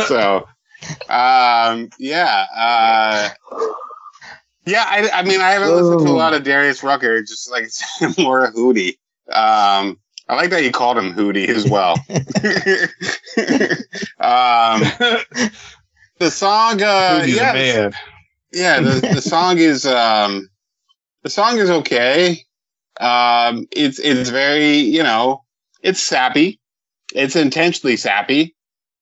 so 0.07 0.47
um 1.09 1.89
yeah 1.99 2.47
uh 2.55 3.29
yeah 4.67 4.85
I, 4.87 5.11
I 5.13 5.23
mean 5.23 5.41
i 5.41 5.51
haven't 5.51 5.75
listened 5.75 6.01
to 6.01 6.13
a 6.13 6.17
lot 6.17 6.35
of 6.35 6.43
darius 6.45 6.83
rucker 6.83 7.21
just 7.23 7.51
like 7.51 7.69
more 8.19 8.51
hootie 8.53 8.97
um 9.33 9.99
i 10.29 10.35
like 10.35 10.51
that 10.51 10.63
you 10.65 10.71
called 10.71 10.99
him 10.99 11.13
hootie 11.13 11.49
as 11.49 11.69
well. 11.69 11.97
Um 14.21 14.81
the 16.19 16.31
song 16.31 16.83
uh 16.83 17.21
Hootie's 17.21 17.37
yeah 17.37 17.51
a 17.51 17.55
man. 17.55 17.93
yeah 18.53 18.81
the, 18.81 19.01
the 19.01 19.21
song 19.21 19.59
is 19.59 19.85
um 19.87 20.49
the 21.23 21.31
song 21.31 21.59
is 21.59 21.71
okay. 21.71 22.45
Um 23.01 23.67
it's 23.73 23.99
it's 23.99 24.31
very 24.31 24.77
you 24.77 25.03
know 25.03 25.43
it's 25.83 26.03
sappy. 26.03 26.61
It's 27.15 27.37
intentionally 27.37 27.97
sappy. 27.97 28.55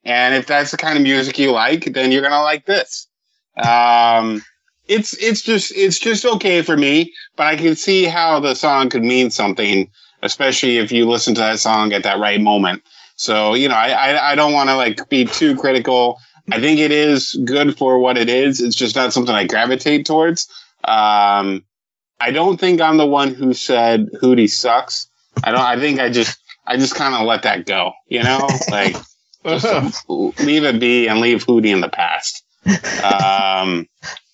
And 0.04 0.34
if 0.34 0.46
that's 0.46 0.72
the 0.72 0.76
kind 0.76 0.96
of 0.96 1.02
music 1.04 1.38
you 1.38 1.52
like 1.52 1.84
then 1.92 2.10
you're 2.10 2.22
gonna 2.22 2.42
like 2.42 2.66
this. 2.66 3.06
Um 3.56 4.42
it's 4.86 5.14
it's 5.14 5.42
just 5.42 5.72
it's 5.76 5.98
just 5.98 6.24
okay 6.24 6.60
for 6.60 6.76
me 6.76 7.12
but 7.36 7.46
i 7.46 7.54
can 7.54 7.76
see 7.76 8.04
how 8.04 8.40
the 8.40 8.52
song 8.52 8.90
could 8.90 9.04
mean 9.04 9.30
something 9.30 9.88
especially 10.22 10.78
if 10.78 10.92
you 10.92 11.08
listen 11.08 11.34
to 11.34 11.40
that 11.40 11.58
song 11.58 11.92
at 11.92 12.02
that 12.02 12.18
right 12.18 12.40
moment 12.40 12.82
so 13.16 13.54
you 13.54 13.68
know 13.68 13.74
i 13.74 13.88
i, 13.90 14.32
I 14.32 14.34
don't 14.34 14.52
want 14.52 14.68
to 14.68 14.76
like 14.76 15.08
be 15.08 15.24
too 15.24 15.56
critical 15.56 16.18
I 16.50 16.60
think 16.60 16.80
it 16.80 16.90
is 16.90 17.38
good 17.44 17.78
for 17.78 17.98
what 17.98 18.18
it 18.18 18.28
is. 18.28 18.60
It's 18.60 18.74
just 18.74 18.96
not 18.96 19.12
something 19.12 19.34
I 19.34 19.46
gravitate 19.46 20.06
towards. 20.06 20.48
Um, 20.84 21.64
I 22.20 22.30
don't 22.32 22.58
think 22.58 22.80
I'm 22.80 22.96
the 22.96 23.06
one 23.06 23.34
who 23.34 23.54
said 23.54 24.08
Hootie 24.20 24.50
sucks. 24.50 25.08
I 25.44 25.52
don't. 25.52 25.60
I 25.60 25.78
think 25.78 26.00
I 26.00 26.10
just 26.10 26.38
I 26.66 26.76
just 26.76 26.94
kind 26.94 27.14
of 27.14 27.26
let 27.26 27.44
that 27.44 27.66
go. 27.66 27.92
You 28.08 28.22
know, 28.22 28.48
like 28.70 28.96
just 29.44 30.04
leave 30.08 30.64
it 30.64 30.80
be 30.80 31.06
and 31.06 31.20
leave 31.20 31.44
Hootie 31.44 31.72
in 31.72 31.80
the 31.80 31.88
past. 31.88 32.44
Um, 33.04 33.88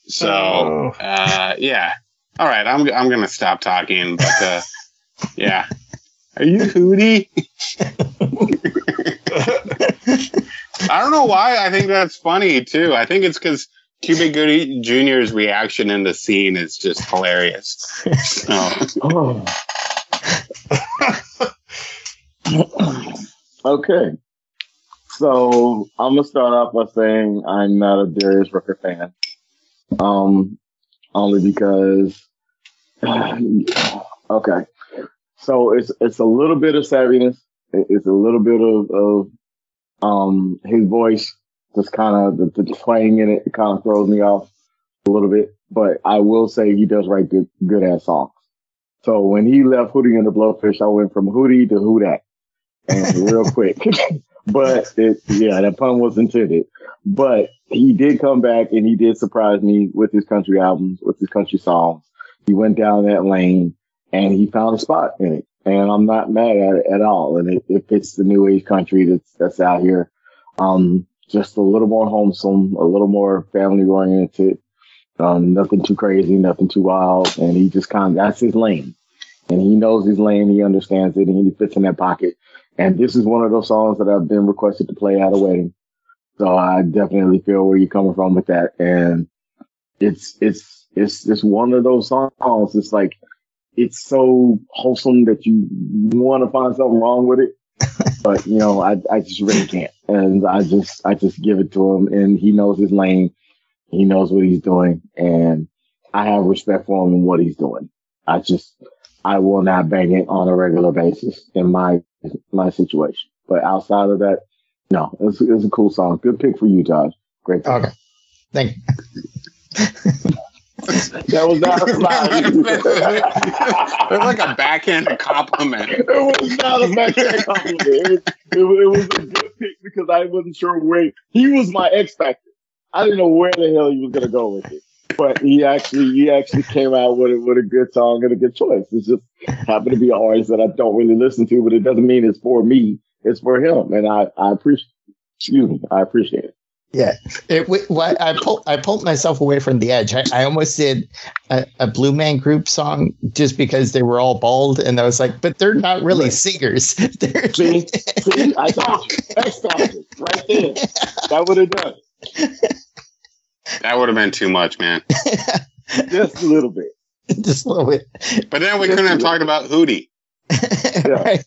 so 0.07 0.95
uh, 0.99 1.55
yeah. 1.59 1.95
All 2.39 2.47
right, 2.47 2.67
I'm 2.67 2.91
I'm 2.93 3.11
gonna 3.11 3.29
stop 3.29 3.61
talking. 3.61 4.17
But 4.17 4.43
uh, 4.43 4.61
yeah, 5.37 5.67
are 6.37 6.45
you 6.45 6.59
Hootie? 6.61 7.29
I 10.91 11.01
don't 11.01 11.11
know 11.11 11.25
why 11.25 11.57
I 11.59 11.71
think 11.71 11.89
that's 11.89 12.17
funny 12.17 12.65
too. 12.65 12.95
I 12.95 13.05
think 13.05 13.25
it's 13.25 13.39
because 13.39 13.67
Cuba 14.03 14.31
Gooding 14.31 14.83
Jr.'s 14.83 15.33
reaction 15.33 15.91
in 15.91 16.05
the 16.05 16.15
scene 16.15 16.57
is 16.57 16.77
just 16.77 17.05
hilarious. 17.09 17.77
So, 18.23 18.71
Oh. 19.03 19.45
okay. 23.65 24.11
So 25.11 25.89
I'm 25.99 26.15
gonna 26.15 26.25
start 26.25 26.53
off 26.53 26.73
by 26.73 26.85
saying 26.95 27.43
I'm 27.47 27.79
not 27.79 28.03
a 28.03 28.07
Darius 28.07 28.53
Rucker 28.53 28.79
fan. 28.81 29.13
Um, 29.99 30.59
only 31.15 31.43
because. 31.43 32.25
okay. 33.03 34.67
So 35.41 35.73
it's 35.77 35.91
it's 36.01 36.19
a 36.19 36.25
little 36.25 36.57
bit 36.57 36.75
of 36.75 36.85
savviness. 36.85 37.37
It's 37.73 38.07
a 38.07 38.13
little 38.13 38.41
bit 38.41 38.61
of, 38.61 38.91
of 38.91 39.31
um 40.03 40.61
his 40.65 40.87
voice. 40.89 41.35
Just 41.77 41.93
kind 41.93 42.17
of 42.17 42.55
the, 42.55 42.63
the 42.63 42.75
twang 42.75 43.19
in 43.19 43.29
it 43.29 43.53
kind 43.53 43.77
of 43.77 43.83
throws 43.83 44.09
me 44.09 44.21
off 44.21 44.51
a 45.07 45.11
little 45.11 45.31
bit. 45.31 45.55
But 45.71 45.99
I 46.05 46.21
will 46.21 46.49
say 46.49 46.75
he 46.75 46.87
does 46.87 47.07
write 47.07 47.29
good 47.29 47.49
good 47.67 47.83
ass 47.83 48.05
songs. 48.05 48.33
So 49.03 49.21
when 49.21 49.47
he 49.47 49.63
left 49.65 49.93
Hootie 49.93 50.19
and 50.19 50.27
the 50.27 50.33
Blowfish, 50.33 50.83
I 50.83 50.89
went 50.89 51.13
from 51.13 51.27
Hootie 51.27 51.69
to 51.69 51.77
Who 51.77 52.01
Dat, 52.01 52.23
and 52.89 53.31
real 53.31 53.45
quick. 53.51 53.79
but 54.47 54.93
it, 54.97 55.21
yeah, 55.29 55.61
that 55.61 55.77
pun 55.77 56.01
was 56.01 56.19
intended. 56.19 56.67
But 57.05 57.51
he 57.67 57.93
did 57.93 58.21
come 58.21 58.41
back 58.41 58.73
and 58.73 58.87
he 58.87 58.97
did 58.97 59.19
surprise 59.19 59.63
me 59.63 59.89
with 59.93 60.13
his 60.13 60.25
country 60.25 60.59
albums, 60.61 61.01
with 61.03 61.19
his 61.19 61.29
country 61.29 61.59
songs. 61.59 62.05
He 62.47 62.55
went 62.55 62.77
down 62.77 63.07
that 63.07 63.25
lane, 63.25 63.75
and 64.13 64.33
he 64.33 64.47
found 64.47 64.77
a 64.77 64.79
spot 64.79 65.13
in 65.21 65.35
it. 65.35 65.47
And 65.65 65.91
I'm 65.91 66.07
not 66.07 66.31
mad 66.31 66.57
at 66.57 66.77
it 66.77 66.87
at 66.91 67.03
all. 67.03 67.37
And 67.37 67.53
it, 67.53 67.65
it 67.69 67.89
fits 67.89 68.13
the 68.13 68.25
new 68.25 68.47
age 68.49 68.65
country 68.65 69.05
that's, 69.05 69.33
that's 69.33 69.61
out 69.61 69.83
here. 69.83 70.11
Um, 70.59 71.07
just 71.29 71.57
a 71.57 71.61
little 71.61 71.89
more 71.89 72.09
wholesome, 72.09 72.75
a 72.77 72.85
little 72.85 73.09
more 73.09 73.47
family 73.53 73.85
oriented. 73.85 74.59
Um, 75.19 75.53
nothing 75.53 75.83
too 75.83 75.97
crazy, 75.97 76.37
nothing 76.37 76.69
too 76.69 76.83
wild. 76.83 77.37
And 77.39 77.57
he 77.57 77.69
just 77.69 77.91
kind 77.91 78.13
of, 78.13 78.15
that's 78.15 78.41
his 78.41 78.55
lane. 78.55 78.95
And 79.51 79.61
he 79.61 79.77
knows 79.77 80.07
his 80.07 80.19
lane. 80.19 80.49
He 80.49 80.63
understands 80.63 81.17
it 81.17 81.29
and 81.29 81.45
he 81.45 81.51
fits 81.51 81.77
in 81.77 81.83
that 81.83 81.99
pocket. 81.99 82.37
And 82.79 82.97
this 82.97 83.17
is 83.17 83.25
one 83.25 83.45
of 83.45 83.51
those 83.51 83.69
songs 83.69 83.99
that 83.99 84.09
I've 84.09 84.29
been 84.29 84.47
requested 84.47 84.89
to 84.89 84.95
play 84.95 85.21
at 85.21 85.33
a 85.33 85.37
wedding. 85.37 85.75
So 86.39 86.57
I 86.57 86.83
definitely 86.83 87.41
feel 87.41 87.67
where 87.67 87.77
you're 87.77 87.89
coming 87.89 88.15
from 88.15 88.37
with 88.37 88.47
that. 88.47 88.75
And 88.79 89.27
it's, 89.99 90.39
it's, 90.41 90.87
it's, 90.95 91.29
it's 91.29 91.43
one 91.43 91.73
of 91.73 91.83
those 91.83 92.09
songs. 92.09 92.75
It's 92.75 92.93
like, 92.93 93.19
it's 93.79 94.03
so 94.03 94.59
wholesome 94.71 95.25
that 95.27 95.47
you 95.47 95.69
want 95.71 96.43
to 96.43 96.51
find 96.51 96.75
something 96.75 97.01
wrong 97.01 97.29
with 97.29 97.39
it. 97.39 97.55
but 98.25 98.45
you 98.45 98.59
know, 98.59 98.83
I, 98.83 98.97
I 99.11 99.21
just 99.21 99.41
really 99.41 99.67
can't. 99.67 99.93
And 100.09 100.47
I 100.47 100.63
just, 100.63 101.01
I 101.07 101.15
just 101.15 101.41
give 101.41 101.61
it 101.61 101.73
to 101.73 101.95
him 101.95 102.09
and 102.09 102.39
he 102.39 102.51
knows 102.51 102.79
his 102.79 102.91
lane. 102.91 103.33
He 103.91 104.05
knows 104.05 104.33
what 104.33 104.45
he's 104.45 104.61
doing 104.61 105.01
and 105.17 105.69
I 106.13 106.27
have 106.27 106.45
respect 106.45 106.87
for 106.87 107.07
him 107.07 107.15
and 107.15 107.23
what 107.25 107.39
he's 107.41 107.57
doing. 107.57 107.89
I 108.27 108.41
just, 108.41 108.75
I 109.25 109.39
will 109.39 109.63
not 109.63 109.89
bang 109.89 110.13
it 110.13 110.27
on 110.29 110.49
a 110.49 110.57
regular 110.57 110.91
basis 110.91 111.49
in 111.55 111.71
my, 111.71 112.01
my 112.51 112.71
situation. 112.71 113.31
But 113.47 113.63
outside 113.63 114.11
of 114.11 114.19
that, 114.19 114.41
no, 114.91 115.17
it's, 115.21 115.41
it's 115.41 115.65
a 115.65 115.71
cool 115.71 115.91
song. 115.91 116.19
Good 116.21 116.41
pick 116.41 116.59
for 116.59 116.67
you, 116.67 116.83
Josh. 116.83 117.13
Great. 117.45 117.63
Pick. 117.63 117.73
Okay. 117.73 117.93
Thank 118.53 118.77
That 120.89 121.45
was 121.47 121.61
not 121.61 121.83
a 121.83 121.85
It's 124.11 124.25
like 124.25 124.39
a 124.39 124.55
backhanded 124.55 125.19
compliment. 125.19 125.91
It 125.91 126.07
was 126.07 126.57
not 126.57 126.83
a 126.83 126.95
backhand 126.95 127.45
compliment. 127.45 127.83
It 127.87 128.11
was, 128.11 128.21
it, 128.21 128.35
it 128.53 128.89
was 128.89 129.05
a 129.05 129.27
good 129.27 129.59
pick 129.59 129.83
because 129.83 130.09
I 130.11 130.25
wasn't 130.25 130.57
sure 130.57 130.79
where 130.79 131.13
he 131.31 131.49
was 131.49 131.71
my 131.71 131.89
X 131.89 132.15
factor. 132.15 132.41
I 132.93 133.05
didn't 133.05 133.19
know 133.19 133.29
where 133.29 133.51
the 133.51 133.71
hell 133.75 133.91
he 133.91 134.01
was 134.01 134.13
going 134.13 134.25
to 134.25 134.33
go 134.33 134.49
with 134.49 134.73
it, 134.73 134.83
but 135.17 135.43
he 135.43 135.63
actually 135.63 136.11
he 136.13 136.31
actually 136.31 136.63
came 136.63 136.95
out 136.95 137.19
with 137.19 137.33
a, 137.33 137.39
with 137.39 137.59
a 137.59 137.63
good 137.63 137.93
song 137.93 138.25
and 138.25 138.33
a 138.33 138.37
good 138.37 138.57
choice. 138.57 138.87
It 138.91 139.05
just 139.05 139.23
happened 139.67 139.93
to 139.93 139.99
be 140.01 140.09
an 140.09 140.17
artist 140.17 140.49
that 140.49 140.61
I 140.61 140.69
don't 140.75 140.97
really 140.97 141.17
listen 141.17 141.47
to, 141.49 141.63
but 141.63 141.75
it 141.75 141.81
doesn't 141.85 142.07
mean 142.07 142.25
it's 142.25 142.39
for 142.39 142.63
me. 142.63 142.99
It's 143.25 143.41
for 143.41 143.63
him, 143.63 143.93
and 143.93 144.09
I 144.09 144.29
I 144.39 144.53
appreciate. 144.53 144.89
Excuse 145.39 145.69
me, 145.71 145.81
I 145.91 146.01
appreciate 146.01 146.45
it. 146.45 146.57
Yeah, 146.93 147.17
it, 147.51 147.69
what 147.91 148.19
I 148.21 148.35
pulled 148.43 148.63
I 148.67 148.79
pulled 148.79 149.05
myself 149.05 149.43
away 149.43 149.59
from 149.59 149.79
the 149.79 149.93
edge. 149.93 150.15
I, 150.15 150.25
I 150.33 150.45
almost 150.45 150.79
did 150.79 151.07
a, 151.51 151.67
a, 151.81 151.87
Blue 151.87 152.13
Man 152.13 152.39
Group 152.39 152.67
song 152.67 153.13
just 153.31 153.59
because 153.59 153.93
they 153.93 154.03
were 154.03 154.19
all 154.19 154.39
bald, 154.39 154.79
and 154.81 154.99
I 154.99 155.03
was 155.03 155.21
like, 155.21 155.43
but 155.43 155.59
they're 155.59 155.75
not 155.75 156.03
really 156.03 156.25
right. 156.25 156.33
singers. 156.33 156.95
They're 157.21 157.53
see, 157.53 157.87
see, 157.89 158.55
I 158.57 158.71
told 158.71 159.13
you, 159.13 159.19
X 159.37 159.59
Factor, 159.59 159.99
right 160.19 160.45
there. 160.49 160.75
That 161.29 161.45
would 161.47 161.59
have 161.59 161.71
done. 161.71 161.95
That 163.83 163.99
would 163.99 164.09
have 164.09 164.17
been 164.17 164.31
too 164.31 164.49
much, 164.49 164.79
man. 164.79 165.03
just 166.09 166.43
a 166.43 166.47
little 166.47 166.71
bit. 166.71 166.93
Just 167.43 167.67
a 167.67 167.69
little 167.69 167.91
bit. 167.91 168.07
But 168.51 168.61
then 168.61 168.81
we 168.81 168.87
just 168.87 168.97
couldn't 168.97 169.11
have 169.11 169.21
talked 169.21 169.43
about 169.43 169.65
Hootie. 169.65 170.09
right. 171.05 171.45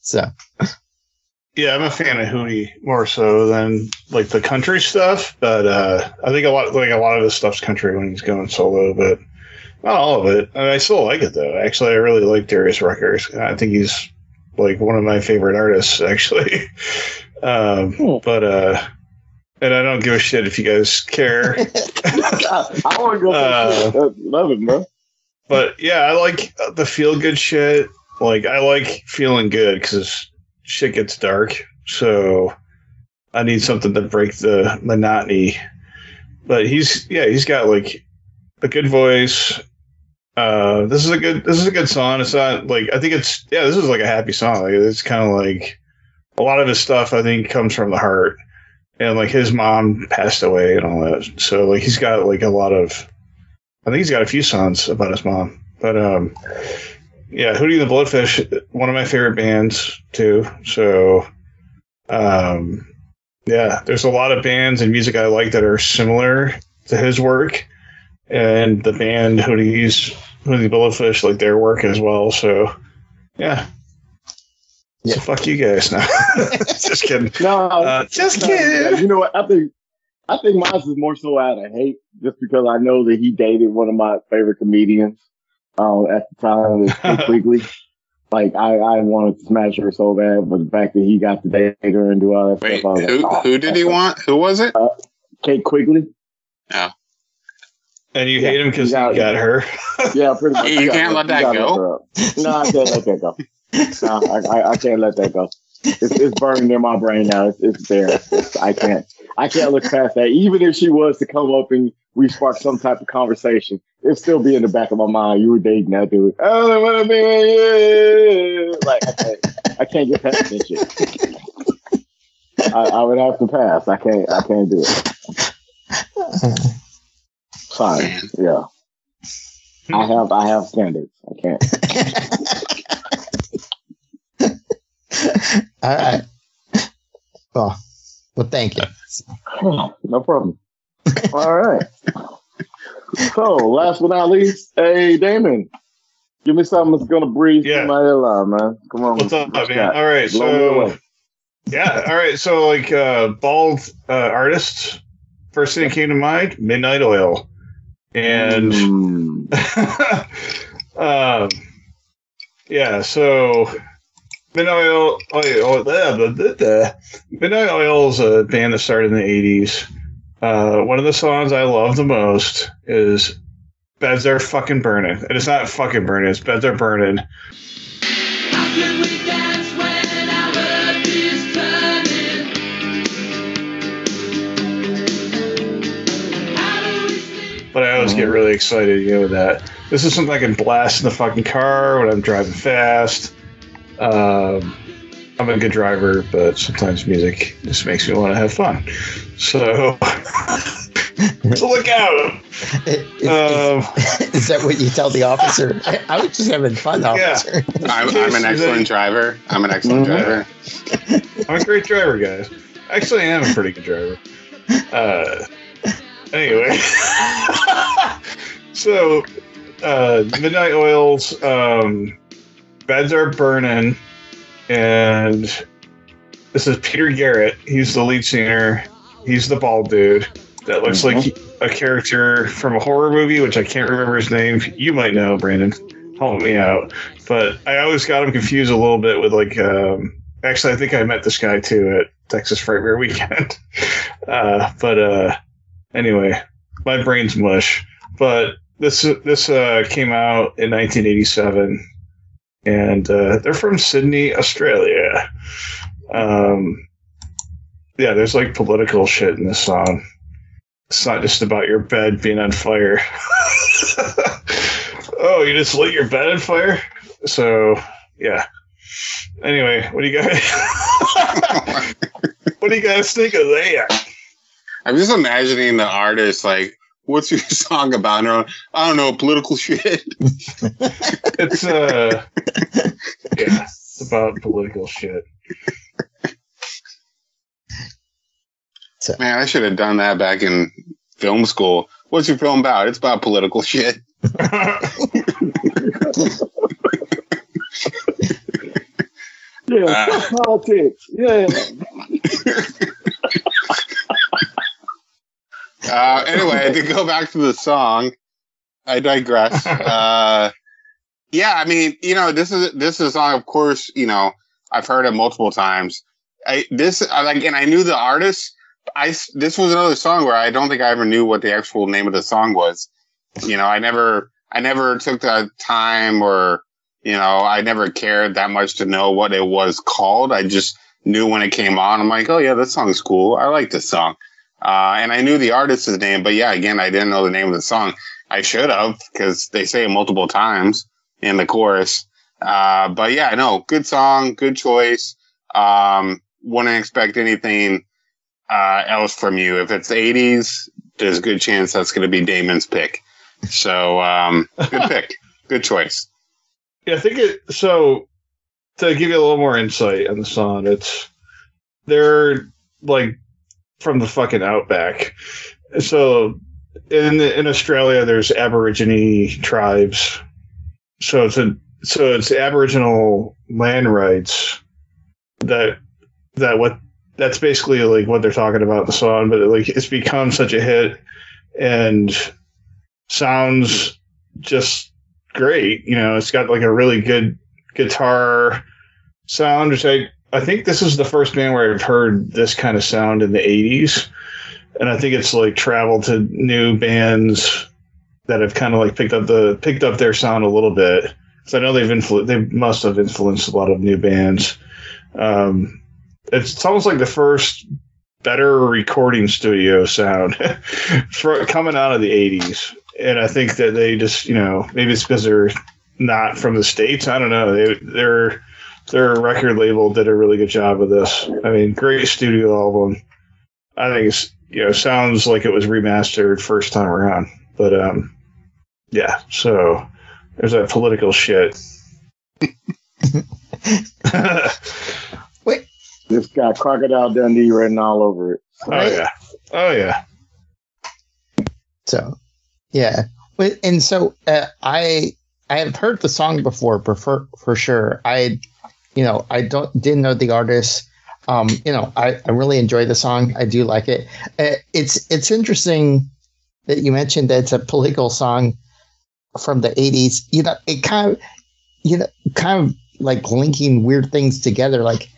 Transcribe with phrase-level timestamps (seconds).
[0.00, 0.30] so
[1.56, 6.12] yeah, I'm a fan of Hootie more so than like the country stuff, but uh,
[6.22, 8.92] I think a lot like a lot of his stuff's country when he's going solo,
[8.92, 9.18] but
[9.82, 10.50] not all of it.
[10.54, 11.56] I, mean, I still like it though.
[11.56, 13.34] Actually, I really like Darius Ruckers.
[13.34, 14.10] I think he's
[14.58, 16.68] like one of my favorite artists actually.
[17.42, 18.20] um, cool.
[18.20, 18.86] But uh,
[19.62, 21.56] and I don't give a shit if you guys care.
[22.04, 23.32] I, I want to go.
[23.32, 24.84] Uh, Love it, bro.
[25.48, 27.88] But yeah, I like the feel good shit.
[28.20, 30.30] Like I like feeling good because
[30.66, 31.64] shit gets dark.
[31.86, 32.54] So
[33.32, 35.56] I need something to break the monotony.
[36.46, 38.04] But he's yeah, he's got like
[38.62, 39.58] a good voice.
[40.36, 42.20] Uh, this is a good this is a good song.
[42.20, 44.62] It's not like I think it's yeah, this is like a happy song.
[44.62, 45.78] Like it's kind of like
[46.38, 48.36] a lot of his stuff I think comes from the heart.
[48.98, 51.30] And like his mom passed away and all that.
[51.38, 53.06] So like he's got like a lot of
[53.86, 55.60] I think he's got a few songs about his mom.
[55.80, 56.34] But um
[57.30, 60.46] yeah, Hootie the Blowfish, one of my favorite bands too.
[60.64, 61.26] So,
[62.08, 62.86] um,
[63.46, 66.54] yeah, there's a lot of bands and music I like that are similar
[66.86, 67.66] to his work,
[68.28, 70.10] and the band Hootie's
[70.44, 72.30] Hootie the Blowfish like their work as well.
[72.30, 72.74] So,
[73.36, 73.66] yeah.
[75.04, 75.14] Yeah.
[75.14, 76.04] So fuck you guys now.
[76.66, 77.30] just kidding.
[77.40, 79.00] No, uh, just kidding.
[79.00, 79.34] You know what?
[79.36, 79.72] I think
[80.28, 83.30] I think mine is more so out of hate, just because I know that he
[83.30, 85.20] dated one of my favorite comedians
[85.78, 87.62] um, at the time with Kate Quigley.
[88.32, 91.42] Like I, I wanted to smash her so bad, but the fact that he got
[91.42, 93.84] to date her and do all that Wait, stuff, who, like, oh, who did he
[93.84, 94.20] want?
[94.22, 94.74] Who was it?
[94.74, 94.88] Uh,
[95.44, 96.08] Kate Quigley.
[96.70, 96.90] Yeah.
[98.14, 99.62] And you yeah, hate him because he got, got her.
[100.14, 100.68] yeah, pretty much.
[100.68, 102.04] You can't let that go.
[102.38, 103.36] No, I can't let that go.
[104.02, 105.48] No, I, I, I can't let that go.
[105.84, 107.48] It's, it's burning in my brain now.
[107.48, 108.08] It's, it's there.
[108.10, 109.06] It's, I can't.
[109.38, 110.28] I can't look past that.
[110.28, 114.18] Even if she was to come up and we spark some type of conversation, it'd
[114.18, 115.42] still be in the back of my mind.
[115.42, 116.34] You were dating that dude.
[116.40, 119.46] I don't want to be like I can't,
[119.80, 120.80] I can't get past this shit.
[122.74, 123.86] I, I, would have to pass.
[123.88, 124.30] I can't.
[124.30, 125.14] I can't do it.
[127.70, 128.20] Fine.
[128.38, 128.64] Yeah.
[129.92, 130.32] I have.
[130.32, 131.10] I have standards.
[131.28, 131.62] I can't.
[135.82, 136.22] All right.
[137.54, 137.78] Well,
[138.34, 138.82] well, thank you.
[139.62, 140.58] No problem.
[141.32, 141.84] All right.
[143.34, 145.70] So, last but not least, hey Damon,
[146.44, 147.84] give me something that's gonna breathe yeah.
[147.84, 148.02] my
[148.44, 148.78] man.
[148.90, 149.18] Come on.
[149.18, 149.90] What's up, man?
[149.94, 150.96] All right, so
[151.66, 152.38] yeah, all right.
[152.38, 155.00] So, like, uh, bald uh, artists.
[155.52, 157.48] First thing that came to mind, Midnight Oil,
[158.14, 160.26] and mm.
[160.96, 161.48] um,
[162.68, 163.02] yeah.
[163.02, 163.70] So
[164.56, 166.90] Midnight Oil, oh, oh, blah, blah, blah, blah.
[167.30, 169.90] Midnight Oil is a band that started in the 80s.
[170.46, 173.36] Uh, one of the songs I love the most is
[173.98, 175.16] Beds Are Fucking Burning.
[175.16, 177.16] And it's not fucking burning, it's Beds Are Burning.
[187.72, 189.68] But I always get really excited, you know, with that.
[189.90, 193.34] this is something I can blast in the fucking car when I'm driving fast.
[193.98, 194.76] Um,
[195.38, 198.82] I'm a good driver, but sometimes music just makes me want to have fun.
[199.36, 199.98] So,
[201.54, 202.40] so look out.
[202.86, 203.78] Is, Um,
[204.32, 205.78] is that what you tell the officer?
[205.84, 207.62] I, I was just having fun, officer.
[207.86, 209.38] I'm, I'm an excellent driver.
[209.50, 210.06] I'm an excellent Mhm.
[210.06, 210.46] driver.
[211.50, 212.48] I'm a great driver, guys.
[212.90, 214.18] Actually, I am a pretty good driver.
[214.92, 215.44] Uh,
[216.32, 216.78] anyway,
[218.72, 219.22] so
[219.82, 222.16] uh, Midnight Oils, um,
[222.86, 223.96] beds are burning,
[224.68, 225.66] and
[226.52, 227.56] this is Peter Garrett.
[227.66, 228.84] He's the lead singer.
[229.24, 230.26] He's the bald dude
[230.66, 234.60] that looks like a character from a horror movie, which I can't remember his name.
[234.76, 235.72] You might know, Brandon.
[236.18, 236.92] Help me out.
[237.28, 239.58] But I always got him confused a little bit with like.
[239.58, 243.58] Um, actually, I think I met this guy too at Texas Frightmare Weekend.
[244.26, 245.36] Uh, but uh,
[245.94, 246.32] anyway,
[246.84, 247.86] my brain's mush.
[248.18, 251.78] But this this uh, came out in 1987,
[252.66, 255.30] and uh, they're from Sydney, Australia.
[256.12, 256.88] Um,
[257.96, 260.04] yeah, there's like political shit in this song.
[260.90, 262.98] It's not just about your bed being on fire.
[265.18, 266.80] oh, you just lit your bed on fire?
[267.24, 267.76] So,
[268.18, 268.46] yeah.
[269.42, 270.40] Anyway, what do you guys
[272.58, 274.06] what do you guys think of that?
[274.84, 276.75] I'm just imagining the artist like,
[277.06, 278.20] what's your song about?
[278.24, 280.04] And like, I don't know, political shit.
[281.38, 282.24] It's uh
[283.38, 285.24] yeah, it's about political shit.
[289.20, 290.70] Man, I should have done that back in
[291.16, 291.88] film school.
[292.08, 292.88] What's your film about?
[292.88, 293.98] It's about political shit.
[299.68, 300.36] Yeah, Uh.
[300.44, 301.06] politics.
[301.08, 301.46] Yeah.
[305.88, 308.12] Uh, anyway, to go back to the song,
[308.86, 309.66] I digress.
[309.86, 310.50] Uh,
[311.32, 313.34] yeah, I mean, you know, this is this is a song.
[313.34, 314.32] Of course, you know,
[314.72, 316.02] I've heard it multiple times.
[316.46, 318.54] I this I like, and I knew the artist.
[318.94, 321.88] I this was another song where I don't think I ever knew what the actual
[321.88, 322.88] name of the song was.
[323.42, 326.62] You know, I never I never took the time or
[327.02, 330.32] you know I never cared that much to know what it was called.
[330.32, 332.00] I just knew when it came on.
[332.00, 333.36] I'm like, oh yeah, this song's cool.
[333.36, 334.14] I like this song.
[334.62, 337.48] Uh, and I knew the artist's name, but yeah, again, I didn't know the name
[337.48, 337.94] of the song.
[338.30, 340.86] I should have because they say it multiple times
[341.20, 342.06] in the chorus.
[342.42, 345.14] Uh, but yeah, no, good song, good choice.
[345.54, 347.84] Um, wouldn't expect anything
[348.50, 349.60] uh, else from you.
[349.60, 353.02] If it's 80s, there's a good chance that's going to be Damon's pick.
[353.48, 355.14] So um, good pick,
[355.48, 356.08] good choice.
[356.86, 357.40] Yeah, I think it.
[357.50, 358.08] So
[358.78, 361.08] to give you a little more insight on the song, it's
[361.86, 362.50] they're
[362.82, 363.18] like
[363.80, 365.14] from the fucking outback.
[365.78, 366.40] So
[366.90, 370.20] in in Australia, there's Aborigine tribes.
[371.00, 374.60] So it's a so it's Aboriginal land rights
[375.40, 375.78] that
[376.34, 376.78] that what
[377.16, 380.52] that's basically like what they're talking about in the song, but like it's become such
[380.52, 381.00] a hit
[381.58, 382.14] and
[383.08, 383.98] sounds
[384.40, 384.92] just
[385.32, 385.84] great.
[385.86, 387.38] You know, it's got like a really good
[387.74, 388.62] guitar
[389.26, 392.76] sound, which I I think this is the first band where I've heard this kind
[392.76, 394.08] of sound in the '80s,
[394.78, 397.66] and I think it's like traveled to new bands
[398.26, 401.14] that have kind of like picked up the picked up their sound a little bit.
[401.46, 404.58] So I know they've influ- they must have influenced a lot of new bands.
[405.14, 405.80] Um,
[406.32, 407.66] it's, it's almost like the first
[408.22, 410.34] better recording studio sound
[411.12, 414.92] for coming out of the 80s and i think that they just you know maybe
[414.92, 415.50] it's because they're
[416.00, 418.42] not from the states i don't know they their
[418.90, 421.28] their record label did a really good job of this.
[421.44, 423.02] I mean great studio album.
[423.76, 428.14] I think it's you know sounds like it was remastered first time around but um
[428.90, 429.84] yeah so
[430.36, 431.58] there's that political shit.
[435.44, 435.66] Wait,
[436.08, 438.40] This got Crocodile Dundee written all over it.
[438.66, 439.08] oh yeah.
[439.52, 440.04] Oh yeah.
[441.86, 442.14] So,
[442.72, 443.04] yeah.
[443.36, 445.12] But- And so uh, I
[445.48, 448.40] I have heard the song before, for for sure, I
[448.96, 450.88] you know I don't didn't know the artist.
[451.28, 453.34] Um, you know, I, I really enjoy the song.
[453.36, 454.06] I do like it.
[454.38, 456.08] Uh, it's it's interesting
[456.66, 458.56] that you mentioned that it's a political song
[459.40, 460.26] from the '80s.
[460.30, 461.20] You know, it kind of
[461.82, 464.82] you know kind of like linking weird things together.
[464.82, 465.08] Like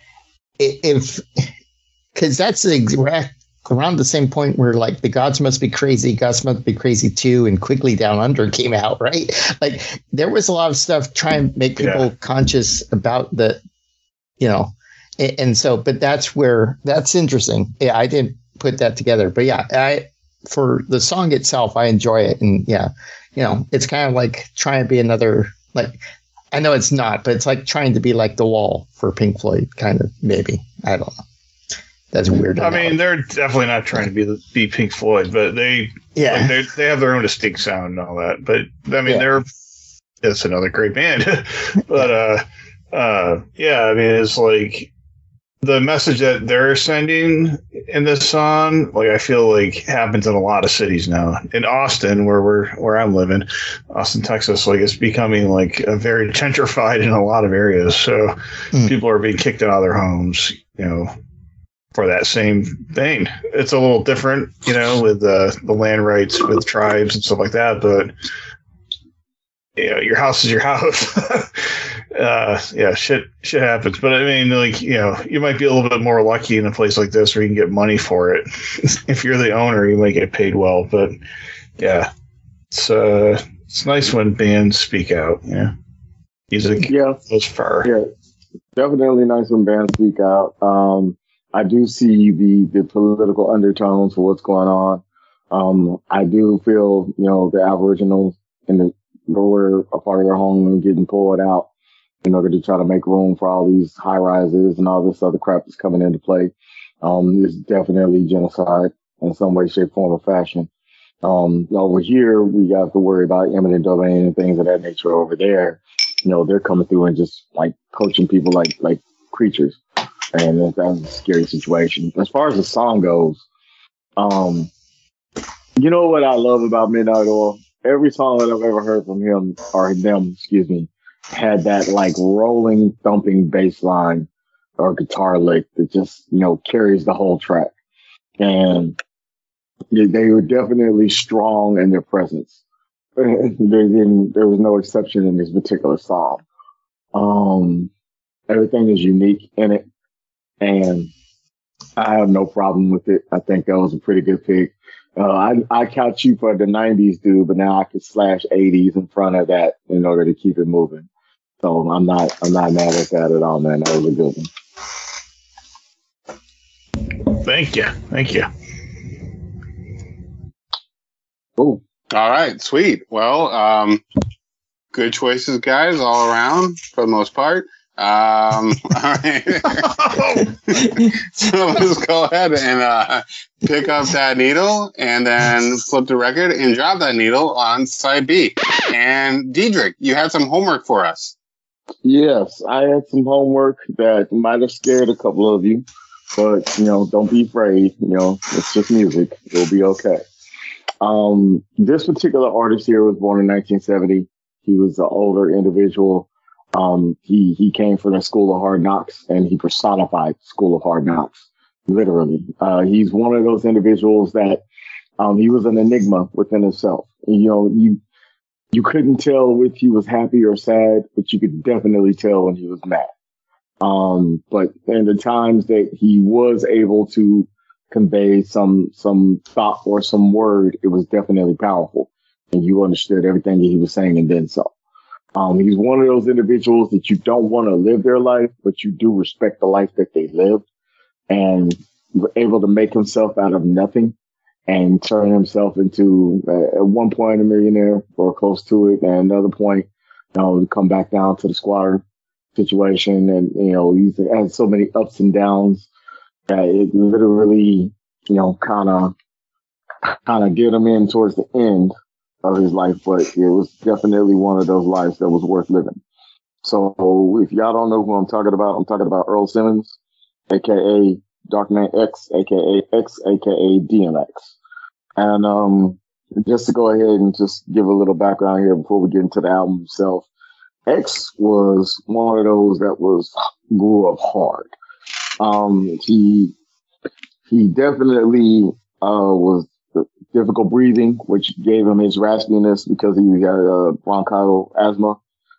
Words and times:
if 0.58 1.20
because 2.14 2.36
that's 2.36 2.62
the 2.62 2.74
exact 2.74 3.34
around 3.70 3.96
the 3.96 4.04
same 4.04 4.28
point 4.30 4.56
where 4.58 4.72
like 4.72 5.02
the 5.02 5.10
gods 5.10 5.42
must 5.42 5.60
be 5.60 5.68
crazy 5.68 6.14
gods 6.14 6.42
must 6.42 6.64
be 6.64 6.72
crazy 6.72 7.10
too 7.10 7.44
and 7.44 7.60
Quigley 7.60 7.94
Down 7.94 8.18
Under 8.18 8.50
came 8.50 8.72
out 8.72 8.98
right 9.00 9.30
like 9.60 10.02
there 10.10 10.30
was 10.30 10.48
a 10.48 10.52
lot 10.52 10.70
of 10.70 10.76
stuff 10.78 11.12
trying 11.12 11.52
to 11.52 11.58
make 11.58 11.76
people 11.76 12.06
Yeah. 12.06 12.14
conscious 12.20 12.82
about 12.92 13.34
the 13.36 13.60
you 14.38 14.48
know 14.48 14.70
and, 15.18 15.38
and 15.38 15.58
so 15.58 15.76
but 15.76 16.00
that's 16.00 16.34
where 16.34 16.78
that's 16.84 17.14
interesting 17.14 17.66
yeah 17.80 17.96
i 17.96 18.06
didn't 18.06 18.36
put 18.58 18.78
that 18.78 18.96
together 18.96 19.30
but 19.30 19.44
yeah 19.44 19.66
i 19.72 20.06
for 20.48 20.82
the 20.88 21.00
song 21.00 21.32
itself 21.32 21.76
i 21.76 21.86
enjoy 21.86 22.20
it 22.20 22.40
and 22.40 22.66
yeah 22.66 22.88
you 23.38 23.44
know, 23.44 23.66
it's 23.70 23.86
kind 23.86 24.08
of 24.08 24.14
like 24.14 24.48
trying 24.56 24.82
to 24.82 24.88
be 24.88 24.98
another 24.98 25.46
like. 25.72 25.90
I 26.50 26.58
know 26.58 26.72
it's 26.72 26.90
not, 26.90 27.22
but 27.22 27.36
it's 27.36 27.46
like 27.46 27.66
trying 27.66 27.92
to 27.92 28.00
be 28.00 28.14
like 28.14 28.36
the 28.36 28.46
Wall 28.46 28.88
for 28.94 29.12
Pink 29.12 29.38
Floyd, 29.38 29.68
kind 29.76 30.00
of 30.00 30.10
maybe. 30.22 30.60
I 30.84 30.96
don't 30.96 31.16
know. 31.16 31.24
That's 32.10 32.30
weird. 32.30 32.58
I 32.58 32.70
mean, 32.70 32.96
they're 32.96 33.20
definitely 33.20 33.66
not 33.66 33.84
trying 33.84 34.06
to 34.06 34.10
be 34.10 34.24
the, 34.24 34.42
be 34.54 34.66
Pink 34.66 34.92
Floyd, 34.92 35.30
but 35.32 35.54
they 35.54 35.90
yeah, 36.16 36.32
like, 36.32 36.48
they 36.48 36.62
they 36.76 36.84
have 36.86 36.98
their 36.98 37.14
own 37.14 37.22
distinct 37.22 37.60
sound 37.60 37.90
and 37.90 38.00
all 38.00 38.16
that. 38.16 38.44
But 38.44 38.62
I 38.86 39.02
mean, 39.02 39.14
Yeah. 39.14 39.18
they're 39.18 39.44
it's 40.22 40.44
another 40.44 40.68
great 40.68 40.94
band. 40.94 41.24
but 41.86 42.10
uh, 42.10 42.42
uh, 42.92 43.40
yeah, 43.56 43.84
I 43.84 43.94
mean, 43.94 44.10
it's 44.10 44.38
like 44.38 44.92
the 45.60 45.80
message 45.80 46.20
that 46.20 46.46
they're 46.46 46.76
sending 46.76 47.58
in 47.88 48.04
this 48.04 48.28
song. 48.28 48.92
Like, 48.92 49.08
I 49.08 49.18
feel 49.18 49.50
like 49.50 49.74
happens 49.84 50.26
in 50.26 50.34
a 50.34 50.40
lot 50.40 50.64
of 50.64 50.70
cities 50.70 51.08
now. 51.08 51.36
In 51.52 51.64
Austin, 51.64 52.24
where 52.26 52.42
we're 52.42 52.70
where 52.76 52.96
I'm 52.96 53.14
living, 53.14 53.42
Austin, 53.90 54.22
Texas, 54.22 54.66
like 54.66 54.80
it's 54.80 54.96
becoming 54.96 55.48
like 55.50 55.80
a 55.80 55.96
very 55.96 56.28
gentrified 56.32 57.02
in 57.02 57.10
a 57.10 57.24
lot 57.24 57.44
of 57.44 57.52
areas. 57.52 57.96
So 57.96 58.36
Mm. 58.70 58.88
people 58.88 59.08
are 59.08 59.18
being 59.18 59.36
kicked 59.36 59.62
out 59.62 59.70
of 59.70 59.82
their 59.82 59.94
homes. 59.94 60.52
You 60.78 60.84
know, 60.84 61.08
for 61.94 62.06
that 62.06 62.26
same 62.26 62.64
thing. 62.92 63.26
It's 63.52 63.72
a 63.72 63.80
little 63.80 64.04
different, 64.04 64.50
you 64.66 64.72
know, 64.74 65.02
with 65.02 65.22
uh, 65.24 65.50
the 65.64 65.72
land 65.72 66.06
rights 66.06 66.40
with 66.40 66.64
tribes 66.64 67.16
and 67.16 67.24
stuff 67.24 67.40
like 67.40 67.50
that. 67.52 67.80
But 67.80 68.12
you 69.78 69.90
know, 69.90 70.00
your 70.00 70.16
house 70.16 70.44
is 70.44 70.50
your 70.50 70.60
house. 70.72 71.16
uh, 72.18 72.60
yeah, 72.74 72.94
shit, 72.94 73.24
shit 73.42 73.62
happens. 73.62 73.98
But 73.98 74.14
I 74.14 74.24
mean, 74.24 74.50
like, 74.50 74.80
you 74.82 74.94
know, 74.94 75.16
you 75.28 75.40
might 75.40 75.58
be 75.58 75.64
a 75.64 75.72
little 75.72 75.88
bit 75.88 76.00
more 76.00 76.22
lucky 76.22 76.58
in 76.58 76.66
a 76.66 76.72
place 76.72 76.98
like 76.98 77.10
this 77.10 77.34
where 77.34 77.42
you 77.42 77.48
can 77.48 77.56
get 77.56 77.70
money 77.70 77.98
for 77.98 78.34
it. 78.34 78.44
if 79.08 79.24
you're 79.24 79.38
the 79.38 79.52
owner, 79.52 79.88
you 79.88 79.96
might 79.96 80.12
get 80.12 80.32
paid 80.32 80.54
well. 80.56 80.84
But 80.84 81.10
yeah, 81.78 82.12
it's 82.70 82.90
uh, 82.90 83.40
it's 83.64 83.86
nice 83.86 84.12
when 84.12 84.34
bands 84.34 84.78
speak 84.78 85.10
out. 85.12 85.40
Yeah, 85.44 85.74
music 86.50 86.90
Yeah, 86.90 87.14
goes 87.30 87.44
far. 87.44 87.84
yeah, 87.86 88.04
definitely 88.74 89.24
nice 89.24 89.50
when 89.50 89.64
bands 89.64 89.94
speak 89.94 90.18
out. 90.20 90.54
Um, 90.60 91.16
I 91.54 91.64
do 91.64 91.86
see 91.86 92.30
the 92.30 92.64
the 92.72 92.84
political 92.84 93.50
undertones 93.50 94.14
for 94.14 94.24
what's 94.26 94.42
going 94.42 94.68
on. 94.68 95.02
Um, 95.50 95.98
I 96.10 96.24
do 96.24 96.60
feel, 96.62 97.12
you 97.16 97.24
know, 97.24 97.48
the 97.50 97.62
Aboriginals 97.62 98.34
in 98.66 98.76
the 98.76 98.92
lower 99.28 99.80
a 99.92 100.00
part 100.00 100.20
of 100.20 100.26
their 100.26 100.34
home 100.34 100.80
getting 100.80 101.06
pulled 101.06 101.40
out 101.40 101.70
in 102.24 102.34
order 102.34 102.50
to 102.50 102.60
try 102.60 102.76
to 102.76 102.84
make 102.84 103.06
room 103.06 103.36
for 103.36 103.48
all 103.48 103.70
these 103.70 103.94
high 103.94 104.16
rises 104.16 104.78
and 104.78 104.88
all 104.88 105.08
this 105.08 105.22
other 105.22 105.38
crap 105.38 105.64
that's 105.64 105.76
coming 105.76 106.02
into 106.02 106.18
play. 106.18 106.50
Um, 107.02 107.44
it's 107.44 107.54
definitely 107.54 108.26
genocide 108.26 108.90
in 109.22 109.34
some 109.34 109.54
way, 109.54 109.68
shape, 109.68 109.92
form, 109.92 110.12
or 110.12 110.18
fashion. 110.20 110.68
Um, 111.22 111.68
over 111.72 112.00
here, 112.00 112.42
we 112.42 112.68
got 112.68 112.92
to 112.92 112.98
worry 112.98 113.24
about 113.24 113.54
eminent 113.54 113.84
domain 113.84 114.26
and 114.26 114.36
things 114.36 114.58
of 114.58 114.66
that 114.66 114.82
nature 114.82 115.12
over 115.12 115.36
there. 115.36 115.80
You 116.22 116.30
know, 116.30 116.44
they're 116.44 116.60
coming 116.60 116.86
through 116.86 117.06
and 117.06 117.16
just 117.16 117.44
like 117.54 117.74
coaching 117.92 118.28
people 118.28 118.52
like, 118.52 118.76
like 118.80 119.00
creatures. 119.32 119.76
And 120.34 120.60
that- 120.60 120.74
that's 120.76 121.00
a 121.00 121.06
scary 121.06 121.46
situation. 121.46 122.12
As 122.16 122.28
far 122.28 122.48
as 122.48 122.56
the 122.56 122.62
song 122.62 123.00
goes, 123.00 123.40
um, 124.16 124.70
you 125.76 125.90
know 125.90 126.08
what 126.08 126.24
I 126.24 126.34
love 126.34 126.62
about 126.62 126.90
Midnight 126.90 127.26
Oil? 127.26 127.58
Every 127.84 128.10
song 128.10 128.38
that 128.38 128.50
I've 128.50 128.62
ever 128.62 128.82
heard 128.82 129.06
from 129.06 129.22
him 129.22 129.56
or 129.72 129.94
them, 129.94 130.32
excuse 130.34 130.68
me, 130.68 130.88
had 131.24 131.64
that 131.64 131.88
like 131.88 132.14
rolling, 132.18 132.96
thumping 133.02 133.48
bass 133.48 133.82
line 133.82 134.28
or 134.76 134.94
guitar 134.94 135.38
lick 135.38 135.66
that 135.76 135.90
just, 135.90 136.24
you 136.30 136.38
know, 136.38 136.56
carries 136.56 137.04
the 137.04 137.14
whole 137.14 137.38
track. 137.38 137.68
And 138.38 139.00
they, 139.90 140.28
were 140.28 140.42
definitely 140.42 141.08
strong 141.08 141.78
in 141.78 141.90
their 141.90 142.02
presence. 142.02 142.64
they 143.16 143.24
didn't, 143.24 144.32
there 144.34 144.48
was 144.48 144.60
no 144.60 144.76
exception 144.76 145.26
in 145.26 145.36
this 145.36 145.50
particular 145.50 145.98
song. 145.98 146.44
Um, 147.14 147.90
everything 148.48 148.90
is 148.90 149.00
unique 149.00 149.50
in 149.56 149.72
it 149.72 149.88
and 150.60 151.08
I 151.96 152.16
have 152.16 152.28
no 152.28 152.46
problem 152.46 152.90
with 152.90 153.08
it. 153.08 153.22
I 153.32 153.40
think 153.40 153.66
that 153.66 153.78
was 153.78 153.94
a 153.94 153.98
pretty 153.98 154.20
good 154.20 154.44
pick. 154.44 154.74
Uh, 155.16 155.30
I, 155.30 155.54
I 155.70 155.86
count 155.86 156.24
you 156.24 156.36
for 156.36 156.56
the 156.56 156.64
90s 156.64 157.20
dude, 157.20 157.48
but 157.48 157.56
now 157.56 157.80
I 157.80 157.84
could 157.84 158.04
slash 158.04 158.44
80s 158.52 158.96
in 158.96 159.08
front 159.08 159.36
of 159.36 159.48
that 159.48 159.74
in 159.88 160.06
order 160.06 160.24
to 160.24 160.34
keep 160.34 160.58
it 160.58 160.66
moving. 160.66 161.08
So 161.60 161.90
I'm 161.90 162.06
not, 162.06 162.36
I'm 162.42 162.52
not 162.52 162.72
mad 162.72 162.94
at 162.94 163.10
that 163.10 163.32
at 163.32 163.42
all, 163.42 163.58
man. 163.60 163.80
That 163.80 163.96
was 163.96 164.06
a 164.06 164.12
good 164.12 164.34
one. 164.36 164.46
Thank 167.44 167.74
you, 167.74 167.84
thank 168.10 168.34
you. 168.34 168.44
Cool. 171.56 171.82
All 172.14 172.30
right, 172.30 172.60
sweet. 172.60 173.02
Well, 173.10 173.48
um, 173.48 174.04
good 174.92 175.12
choices, 175.12 175.58
guys, 175.58 175.98
all 175.98 176.30
around 176.30 176.78
for 176.78 177.00
the 177.00 177.10
most 177.10 177.34
part. 177.34 177.66
Um, 177.98 178.74
all 178.94 179.16
right. 179.24 179.42
so 181.32 181.66
let's 181.66 182.06
go 182.06 182.24
ahead 182.24 182.52
and 182.52 182.80
uh, 182.80 183.22
pick 183.66 183.88
up 183.88 184.06
that 184.10 184.36
needle 184.36 184.92
and 184.96 185.26
then 185.26 185.76
flip 185.78 186.06
the 186.06 186.16
record 186.16 186.52
and 186.52 186.76
drop 186.76 187.00
that 187.00 187.16
needle 187.16 187.54
on 187.54 187.88
side 187.88 188.24
B. 188.24 188.54
And 188.94 189.52
Deitrek, 189.52 189.94
you 189.98 190.14
had 190.14 190.30
some 190.30 190.46
homework 190.46 190.86
for 190.86 191.04
us. 191.04 191.36
Yes, 192.04 192.62
I 192.68 192.82
had 192.82 193.08
some 193.08 193.24
homework 193.24 193.78
that 193.96 194.30
might 194.30 194.60
have 194.60 194.70
scared 194.70 195.08
a 195.08 195.16
couple 195.16 195.52
of 195.52 195.64
you, 195.64 195.84
but 196.36 196.78
you 196.78 196.84
know, 196.84 197.08
don't 197.10 197.30
be 197.30 197.46
afraid. 197.46 197.96
You 197.98 198.08
know, 198.08 198.38
it's 198.52 198.74
just 198.74 198.92
music. 198.92 199.36
It'll 199.46 199.68
be 199.68 199.82
okay. 199.82 200.20
Um, 201.00 201.64
this 201.76 202.06
particular 202.06 202.48
artist 202.48 202.86
here 202.86 203.02
was 203.02 203.16
born 203.16 203.40
in 203.40 203.48
1970. 203.48 204.28
He 204.62 204.74
was 204.74 205.00
an 205.00 205.08
older 205.10 205.50
individual. 205.50 206.28
Um, 206.78 207.16
he, 207.22 207.54
he 207.54 207.72
came 207.72 207.96
from 207.96 208.12
the 208.12 208.22
school 208.22 208.54
of 208.54 208.60
hard 208.60 208.82
knocks 208.82 209.24
and 209.28 209.46
he 209.46 209.56
personified 209.56 210.36
school 210.42 210.76
of 210.76 210.82
hard 210.84 211.04
knocks, 211.04 211.50
literally. 211.88 212.44
Uh, 212.60 212.82
he's 212.82 213.12
one 213.12 213.34
of 213.34 213.42
those 213.42 213.64
individuals 213.64 214.32
that, 214.32 214.62
um, 215.18 215.36
he 215.38 215.50
was 215.50 215.64
an 215.64 215.76
enigma 215.76 216.28
within 216.32 216.62
himself. 216.62 217.08
You 217.26 217.48
know, 217.48 217.68
you, 217.74 218.00
you 218.70 218.84
couldn't 218.84 219.16
tell 219.16 219.60
if 219.64 219.74
he 219.74 219.88
was 219.88 220.06
happy 220.06 220.44
or 220.44 220.54
sad, 220.56 221.02
but 221.16 221.32
you 221.32 221.40
could 221.40 221.64
definitely 221.64 222.14
tell 222.14 222.44
when 222.44 222.54
he 222.54 222.68
was 222.68 222.80
mad. 222.86 223.08
Um, 223.80 224.44
but 224.48 224.68
in 224.86 225.04
the 225.04 225.16
times 225.16 225.66
that 225.66 225.90
he 225.92 226.20
was 226.20 226.64
able 226.64 227.06
to 227.08 227.48
convey 227.90 228.42
some, 228.42 228.90
some 228.92 229.40
thought 229.48 229.80
or 229.84 230.00
some 230.00 230.32
word, 230.32 230.78
it 230.84 230.88
was 230.88 231.06
definitely 231.06 231.56
powerful 231.56 232.10
and 232.52 232.64
you 232.64 232.84
understood 232.84 233.24
everything 233.24 233.58
that 233.58 233.64
he 233.66 233.76
was 233.76 233.92
saying 233.92 234.16
and 234.18 234.30
then 234.30 234.46
some. 234.46 234.66
Um, 235.34 235.58
he's 235.58 235.76
one 235.76 236.00
of 236.00 236.06
those 236.06 236.26
individuals 236.26 236.90
that 236.90 237.10
you 237.10 237.16
don't 237.16 237.50
want 237.50 237.68
to 237.68 237.74
live 237.74 238.02
their 238.02 238.18
life, 238.18 238.50
but 238.64 238.82
you 238.82 238.90
do 238.90 239.14
respect 239.14 239.60
the 239.60 239.66
life 239.66 239.90
that 239.96 240.14
they 240.14 240.28
lived 240.28 240.68
and 241.28 241.74
able 242.36 242.60
to 242.60 242.66
make 242.66 242.92
himself 242.92 243.36
out 243.36 243.52
of 243.52 243.64
nothing 243.64 244.14
and 244.66 245.02
turn 245.02 245.32
himself 245.32 245.76
into 245.76 246.42
uh, 246.48 246.78
at 246.78 246.86
one 246.86 247.10
point 247.10 247.40
a 247.40 247.44
millionaire 247.44 248.02
or 248.16 248.34
close 248.34 248.62
to 248.64 248.88
it, 248.88 249.02
and 249.02 249.30
another 249.32 249.48
point, 249.48 249.86
you 250.34 250.40
know, 250.40 250.66
come 250.66 250.88
back 250.88 251.10
down 251.10 251.36
to 251.36 251.48
the 251.48 251.54
squatter 251.54 252.02
situation, 252.56 253.28
and 253.30 253.50
you 253.54 253.72
know, 253.72 253.94
he's 253.94 254.18
had 254.32 254.52
so 254.52 254.66
many 254.66 254.88
ups 254.94 255.20
and 255.20 255.32
downs 255.32 255.88
that 256.48 256.64
it 256.64 256.94
literally, 256.94 257.92
you 258.28 258.34
know, 258.34 258.58
kind 258.60 258.88
of, 258.88 259.14
kind 260.26 260.44
of 260.44 260.54
get 260.54 260.74
him 260.74 260.86
in 260.86 261.08
towards 261.08 261.34
the 261.36 261.46
end 261.54 261.92
of 262.44 262.56
his 262.56 262.72
life, 262.72 262.96
but 263.04 263.20
it 263.36 263.48
was 263.48 263.72
definitely 263.78 264.34
one 264.34 264.58
of 264.58 264.66
those 264.66 264.86
lives 264.86 265.18
that 265.18 265.28
was 265.28 265.42
worth 265.42 265.70
living. 265.70 266.00
So 266.64 266.94
if 267.42 267.52
y'all 267.52 267.72
don't 267.72 267.90
know 267.90 268.04
who 268.04 268.14
I'm 268.14 268.26
talking 268.26 268.52
about, 268.52 268.76
I'm 268.76 268.84
talking 268.84 269.06
about 269.06 269.26
Earl 269.28 269.46
Simmons, 269.46 269.98
aka 270.52 271.16
Dark 271.50 271.70
Knight 271.70 271.90
X, 271.98 272.28
aka 272.34 272.82
X, 272.92 273.18
aka 273.26 273.80
DMX. 273.80 274.28
And 275.16 275.46
um, 275.46 275.98
just 276.46 276.66
to 276.66 276.72
go 276.72 276.90
ahead 276.90 277.20
and 277.20 277.34
just 277.36 277.64
give 277.72 277.86
a 277.86 277.92
little 277.92 278.14
background 278.14 278.60
here 278.60 278.76
before 278.76 279.00
we 279.00 279.10
get 279.10 279.22
into 279.22 279.40
the 279.40 279.48
album 279.48 279.82
itself, 279.84 280.26
X 280.86 281.32
was 281.38 282.00
one 282.06 282.38
of 282.38 282.44
those 282.44 282.78
that 282.78 283.00
was 283.00 283.32
grew 283.68 284.12
up 284.12 284.18
hard. 284.20 284.68
Um, 285.40 285.98
he 286.02 286.54
he 287.48 287.68
definitely 287.68 288.70
uh, 289.00 289.32
was 289.34 289.66
difficult 290.32 290.70
breathing, 290.70 291.18
which 291.26 291.52
gave 291.62 291.86
him 291.86 291.98
his 291.98 292.16
raspiness 292.16 292.88
because 292.88 293.16
he 293.16 293.40
had 293.40 293.50
uh, 293.50 293.92
bronchial 294.04 294.72
asthma, 294.78 295.14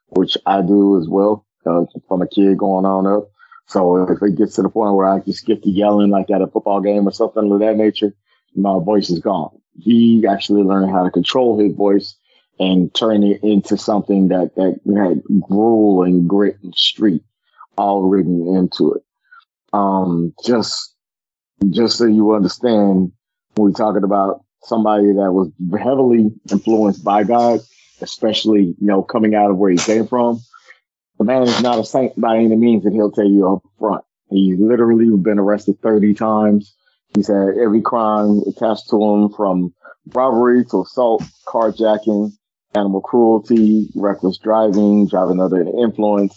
which 0.09 0.37
I 0.45 0.61
do 0.61 0.99
as 0.99 1.07
well 1.07 1.45
uh, 1.65 1.85
from 2.07 2.21
a 2.21 2.27
kid 2.27 2.57
going 2.57 2.85
on 2.85 3.07
up. 3.07 3.29
So 3.67 4.03
if 4.09 4.21
it 4.21 4.35
gets 4.37 4.55
to 4.55 4.63
the 4.63 4.69
point 4.69 4.95
where 4.95 5.07
I 5.07 5.19
just 5.19 5.45
get 5.45 5.61
to 5.63 5.69
yelling 5.69 6.09
like 6.09 6.31
at 6.31 6.41
a 6.41 6.47
football 6.47 6.81
game 6.81 7.07
or 7.07 7.11
something 7.11 7.51
of 7.51 7.59
that 7.59 7.77
nature, 7.77 8.13
my 8.55 8.79
voice 8.79 9.09
is 9.09 9.19
gone. 9.19 9.51
He 9.77 10.25
actually 10.27 10.63
learned 10.63 10.91
how 10.91 11.03
to 11.03 11.11
control 11.11 11.59
his 11.59 11.75
voice 11.75 12.15
and 12.59 12.93
turn 12.93 13.23
it 13.23 13.41
into 13.43 13.77
something 13.77 14.29
that, 14.29 14.55
that 14.55 14.79
had 14.97 15.21
gruel 15.41 16.03
and 16.03 16.27
grit 16.27 16.57
and 16.63 16.73
street 16.75 17.23
all 17.77 18.03
written 18.03 18.55
into 18.57 18.93
it. 18.93 19.03
Um, 19.71 20.33
just, 20.43 20.95
just 21.69 21.97
so 21.97 22.05
you 22.05 22.33
understand, 22.33 23.11
we're 23.59 23.71
talking 23.71 24.03
about 24.03 24.43
somebody 24.63 25.07
that 25.13 25.31
was 25.31 25.51
heavily 25.77 26.31
influenced 26.51 27.03
by 27.03 27.23
God, 27.23 27.59
especially, 28.01 28.75
you 28.79 28.87
know, 28.87 29.01
coming 29.03 29.35
out 29.35 29.51
of 29.51 29.57
where 29.57 29.71
he 29.71 29.77
came 29.77 30.07
from. 30.07 30.39
The 31.17 31.25
man 31.25 31.43
is 31.43 31.61
not 31.61 31.79
a 31.79 31.83
saint 31.83 32.19
by 32.19 32.37
any 32.37 32.55
means, 32.55 32.85
and 32.85 32.93
he'll 32.95 33.11
tell 33.11 33.29
you 33.29 33.47
up 33.47 33.63
front. 33.77 34.03
He's 34.29 34.59
literally 34.59 35.09
been 35.17 35.39
arrested 35.39 35.81
30 35.81 36.13
times. 36.13 36.75
He's 37.15 37.27
had 37.27 37.57
every 37.61 37.81
crime 37.81 38.41
attached 38.47 38.89
to 38.91 39.03
him 39.03 39.29
from 39.29 39.73
robbery 40.13 40.63
to 40.65 40.81
assault, 40.81 41.23
carjacking, 41.47 42.31
animal 42.75 43.01
cruelty, 43.01 43.89
reckless 43.95 44.37
driving, 44.37 45.07
driving 45.07 45.41
under 45.41 45.63
the 45.63 45.71
influence, 45.81 46.35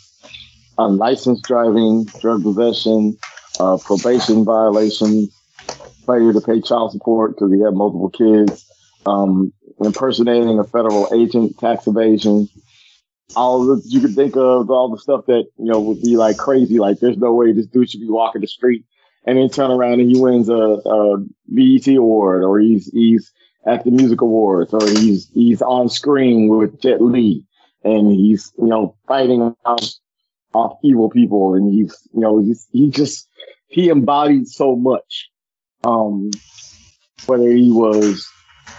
unlicensed 0.78 1.44
driving, 1.44 2.04
drug 2.20 2.42
possession, 2.42 3.16
uh, 3.60 3.76
probation 3.84 4.44
violation, 4.44 5.28
failure 6.06 6.32
to 6.32 6.40
pay 6.40 6.60
child 6.60 6.92
support 6.92 7.34
because 7.34 7.52
he 7.52 7.60
had 7.60 7.74
multiple 7.74 8.10
kids, 8.10 8.66
um, 9.06 9.52
impersonating 9.80 10.58
a 10.58 10.64
federal 10.64 11.08
agent, 11.14 11.58
tax 11.58 11.86
evasion, 11.86 12.48
all 13.34 13.64
the, 13.64 13.82
you 13.86 14.00
could 14.00 14.14
think 14.14 14.36
of, 14.36 14.70
all 14.70 14.90
the 14.90 14.98
stuff 14.98 15.26
that, 15.26 15.44
you 15.58 15.64
know, 15.64 15.80
would 15.80 16.02
be 16.02 16.16
like 16.16 16.36
crazy. 16.36 16.78
Like 16.78 17.00
there's 17.00 17.16
no 17.16 17.32
way 17.32 17.52
this 17.52 17.66
dude 17.66 17.90
should 17.90 18.00
be 18.00 18.08
walking 18.08 18.40
the 18.40 18.46
street 18.46 18.84
and 19.24 19.38
then 19.38 19.48
turn 19.48 19.70
around 19.70 20.00
and 20.00 20.10
he 20.10 20.20
wins 20.20 20.48
a, 20.48 20.54
a 20.54 21.18
BET 21.48 21.88
award 21.96 22.44
or 22.44 22.58
he's, 22.58 22.90
he's 22.92 23.32
at 23.66 23.84
the 23.84 23.90
music 23.90 24.20
awards 24.20 24.74
or 24.74 24.86
he's, 24.86 25.30
he's 25.32 25.62
on 25.62 25.88
screen 25.88 26.48
with 26.48 26.80
Jet 26.80 27.00
Li 27.00 27.46
and 27.84 28.10
he's, 28.10 28.52
you 28.58 28.66
know, 28.66 28.96
fighting 29.06 29.54
off, 29.64 29.84
off 30.54 30.78
evil 30.84 31.08
people 31.08 31.54
and 31.54 31.72
he's, 31.72 31.96
you 32.12 32.20
know, 32.20 32.38
he's, 32.38 32.66
he 32.72 32.90
just, 32.90 33.28
he 33.68 33.88
embodied 33.88 34.48
so 34.48 34.76
much. 34.76 35.30
Um, 35.84 36.30
whether 37.26 37.50
he 37.50 37.70
was, 37.70 38.28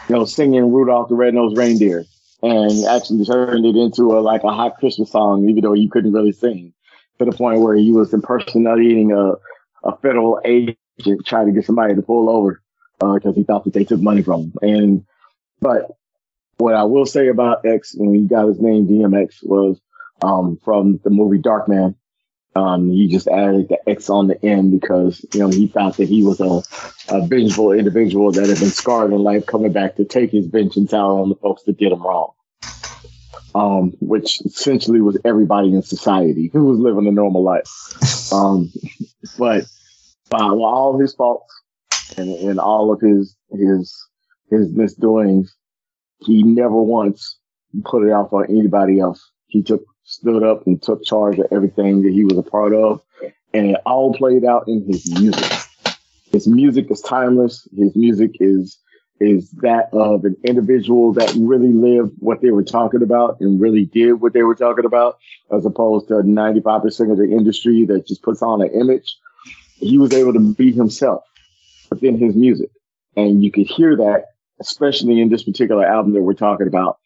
you 0.10 0.16
know, 0.16 0.26
singing 0.26 0.72
Rudolph 0.72 1.10
the 1.10 1.16
Red-Nosed 1.16 1.58
Reindeer 1.58 2.06
and 2.42 2.86
actually 2.86 3.26
turned 3.26 3.66
it 3.66 3.76
into 3.76 4.18
a, 4.18 4.20
like 4.20 4.44
a 4.44 4.52
hot 4.52 4.78
Christmas 4.78 5.12
song, 5.12 5.48
even 5.50 5.64
though 5.64 5.74
he 5.74 5.88
couldn't 5.88 6.14
really 6.14 6.32
sing 6.32 6.74
to 7.20 7.26
the 7.26 7.32
point 7.32 7.62
where 7.62 7.76
he 7.76 7.92
was 7.92 8.14
impersonating 8.14 9.12
a, 9.12 9.34
a 9.88 9.98
federal 9.98 10.42
agent 10.44 10.78
trying 11.26 11.48
to 11.48 11.54
get 11.54 11.66
somebody 11.66 11.96
to 11.96 12.02
pull 12.02 12.30
over 12.30 12.62
because 13.00 13.26
uh, 13.26 13.34
he 13.34 13.44
thought 13.44 13.64
that 13.64 13.74
they 13.74 13.84
took 13.84 14.02
money 14.02 14.22
from 14.22 14.42
him. 14.42 14.54
And, 14.62 15.06
but 15.60 15.92
what 16.58 16.76
I 16.76 16.84
will 16.84 17.06
say 17.06 17.28
about 17.28 17.66
X 17.66 17.96
when 17.96 18.14
he 18.14 18.22
got 18.22 18.48
his 18.48 18.60
name 18.60 18.88
DMX 18.88 19.44
was, 19.44 19.80
um, 20.22 20.58
from 20.64 21.00
the 21.04 21.10
movie 21.10 21.40
Darkman. 21.40 21.96
Um, 22.56 22.92
he 22.92 23.08
just 23.08 23.28
added 23.28 23.70
the 23.70 23.90
X 23.90 24.10
on 24.10 24.28
the 24.28 24.44
end 24.46 24.80
because, 24.80 25.26
you 25.34 25.40
know, 25.40 25.50
he 25.50 25.68
thought 25.68 25.98
that 25.98 26.08
he 26.08 26.24
was 26.24 26.40
a, 26.40 26.62
a 27.14 27.26
vengeful 27.26 27.72
individual 27.72 28.32
that 28.32 28.48
had 28.48 28.60
been 28.60 28.70
scarred 28.70 29.12
in 29.12 29.20
life 29.20 29.46
coming 29.48 29.72
back 29.72 29.96
to 29.96 30.06
take 30.06 30.32
his 30.32 30.46
vengeance 30.46 30.94
out 30.94 31.10
on 31.10 31.30
the 31.30 31.36
folks 31.36 31.64
that 31.64 31.78
did 31.78 31.92
him 31.92 32.04
wrong. 32.04 32.32
Um, 33.56 33.94
which 34.00 34.42
essentially 34.42 35.00
was 35.00 35.20
everybody 35.24 35.74
in 35.74 35.84
society 35.84 36.50
who 36.52 36.66
was 36.66 36.80
living 36.80 37.08
a 37.08 37.12
normal 37.12 37.44
life. 37.44 37.70
Um, 38.34 38.72
but 39.38 39.66
by 40.30 40.40
all 40.40 41.00
his 41.00 41.14
faults 41.14 41.54
and, 42.18 42.30
and 42.30 42.60
all 42.60 42.92
of 42.92 43.00
his, 43.00 43.36
his, 43.52 43.96
his 44.50 44.72
misdoings, 44.72 45.56
he 46.20 46.42
never 46.42 46.82
once 46.82 47.38
put 47.86 48.08
it 48.08 48.12
off 48.12 48.34
on 48.34 48.46
anybody 48.50 49.00
else. 49.00 49.32
He 49.48 49.62
took 49.62 49.86
stood 50.04 50.44
up 50.44 50.66
and 50.68 50.82
took 50.82 51.04
charge 51.04 51.40
of 51.40 51.48
everything 51.52 52.04
that 52.04 52.12
he 52.12 52.26
was 52.26 52.38
a 52.38 52.44
part 52.44 52.74
of. 52.74 53.02
And 53.54 53.72
it 53.72 53.82
all 53.86 54.14
played 54.14 54.46
out 54.46 54.68
in 54.68 54.84
his 54.86 55.12
music. 55.20 55.52
His 56.32 56.48
music 56.48 56.90
is 56.90 57.02
timeless. 57.02 57.68
His 57.76 57.96
music 57.96 58.32
is 58.40 58.78
is 59.20 59.52
that 59.62 59.90
of 59.94 60.26
an 60.26 60.36
individual 60.44 61.14
that 61.14 61.34
really 61.38 61.72
lived 61.72 62.12
what 62.20 62.42
they 62.42 62.52
were 62.52 62.64
talking 62.64 63.02
about 63.02 63.40
and 63.40 63.62
really 63.62 63.86
did 63.86 64.14
what 64.14 64.34
they 64.34 64.42
were 64.44 64.56
talking 64.56 64.86
about, 64.86 65.18
as 65.52 65.66
opposed 65.66 66.08
to 66.08 66.16
95% 66.16 67.12
of 67.12 67.18
the 67.18 67.32
industry 67.32 67.86
that 67.86 68.08
just 68.08 68.24
puts 68.24 68.42
on 68.42 68.62
an 68.62 68.70
image. 68.72 69.16
He 69.78 69.98
was 69.98 70.14
able 70.14 70.34
to 70.34 70.54
be 70.54 70.72
himself 70.72 71.24
within 71.90 72.18
his 72.18 72.36
music. 72.36 72.70
And 73.16 73.44
you 73.44 73.52
could 73.52 73.68
hear 73.68 73.96
that, 73.98 74.26
especially 74.60 75.22
in 75.22 75.30
this 75.30 75.44
particular 75.44 75.86
album 75.86 76.14
that 76.14 76.22
we're 76.22 76.34
talking 76.34 76.68
about 76.68 76.98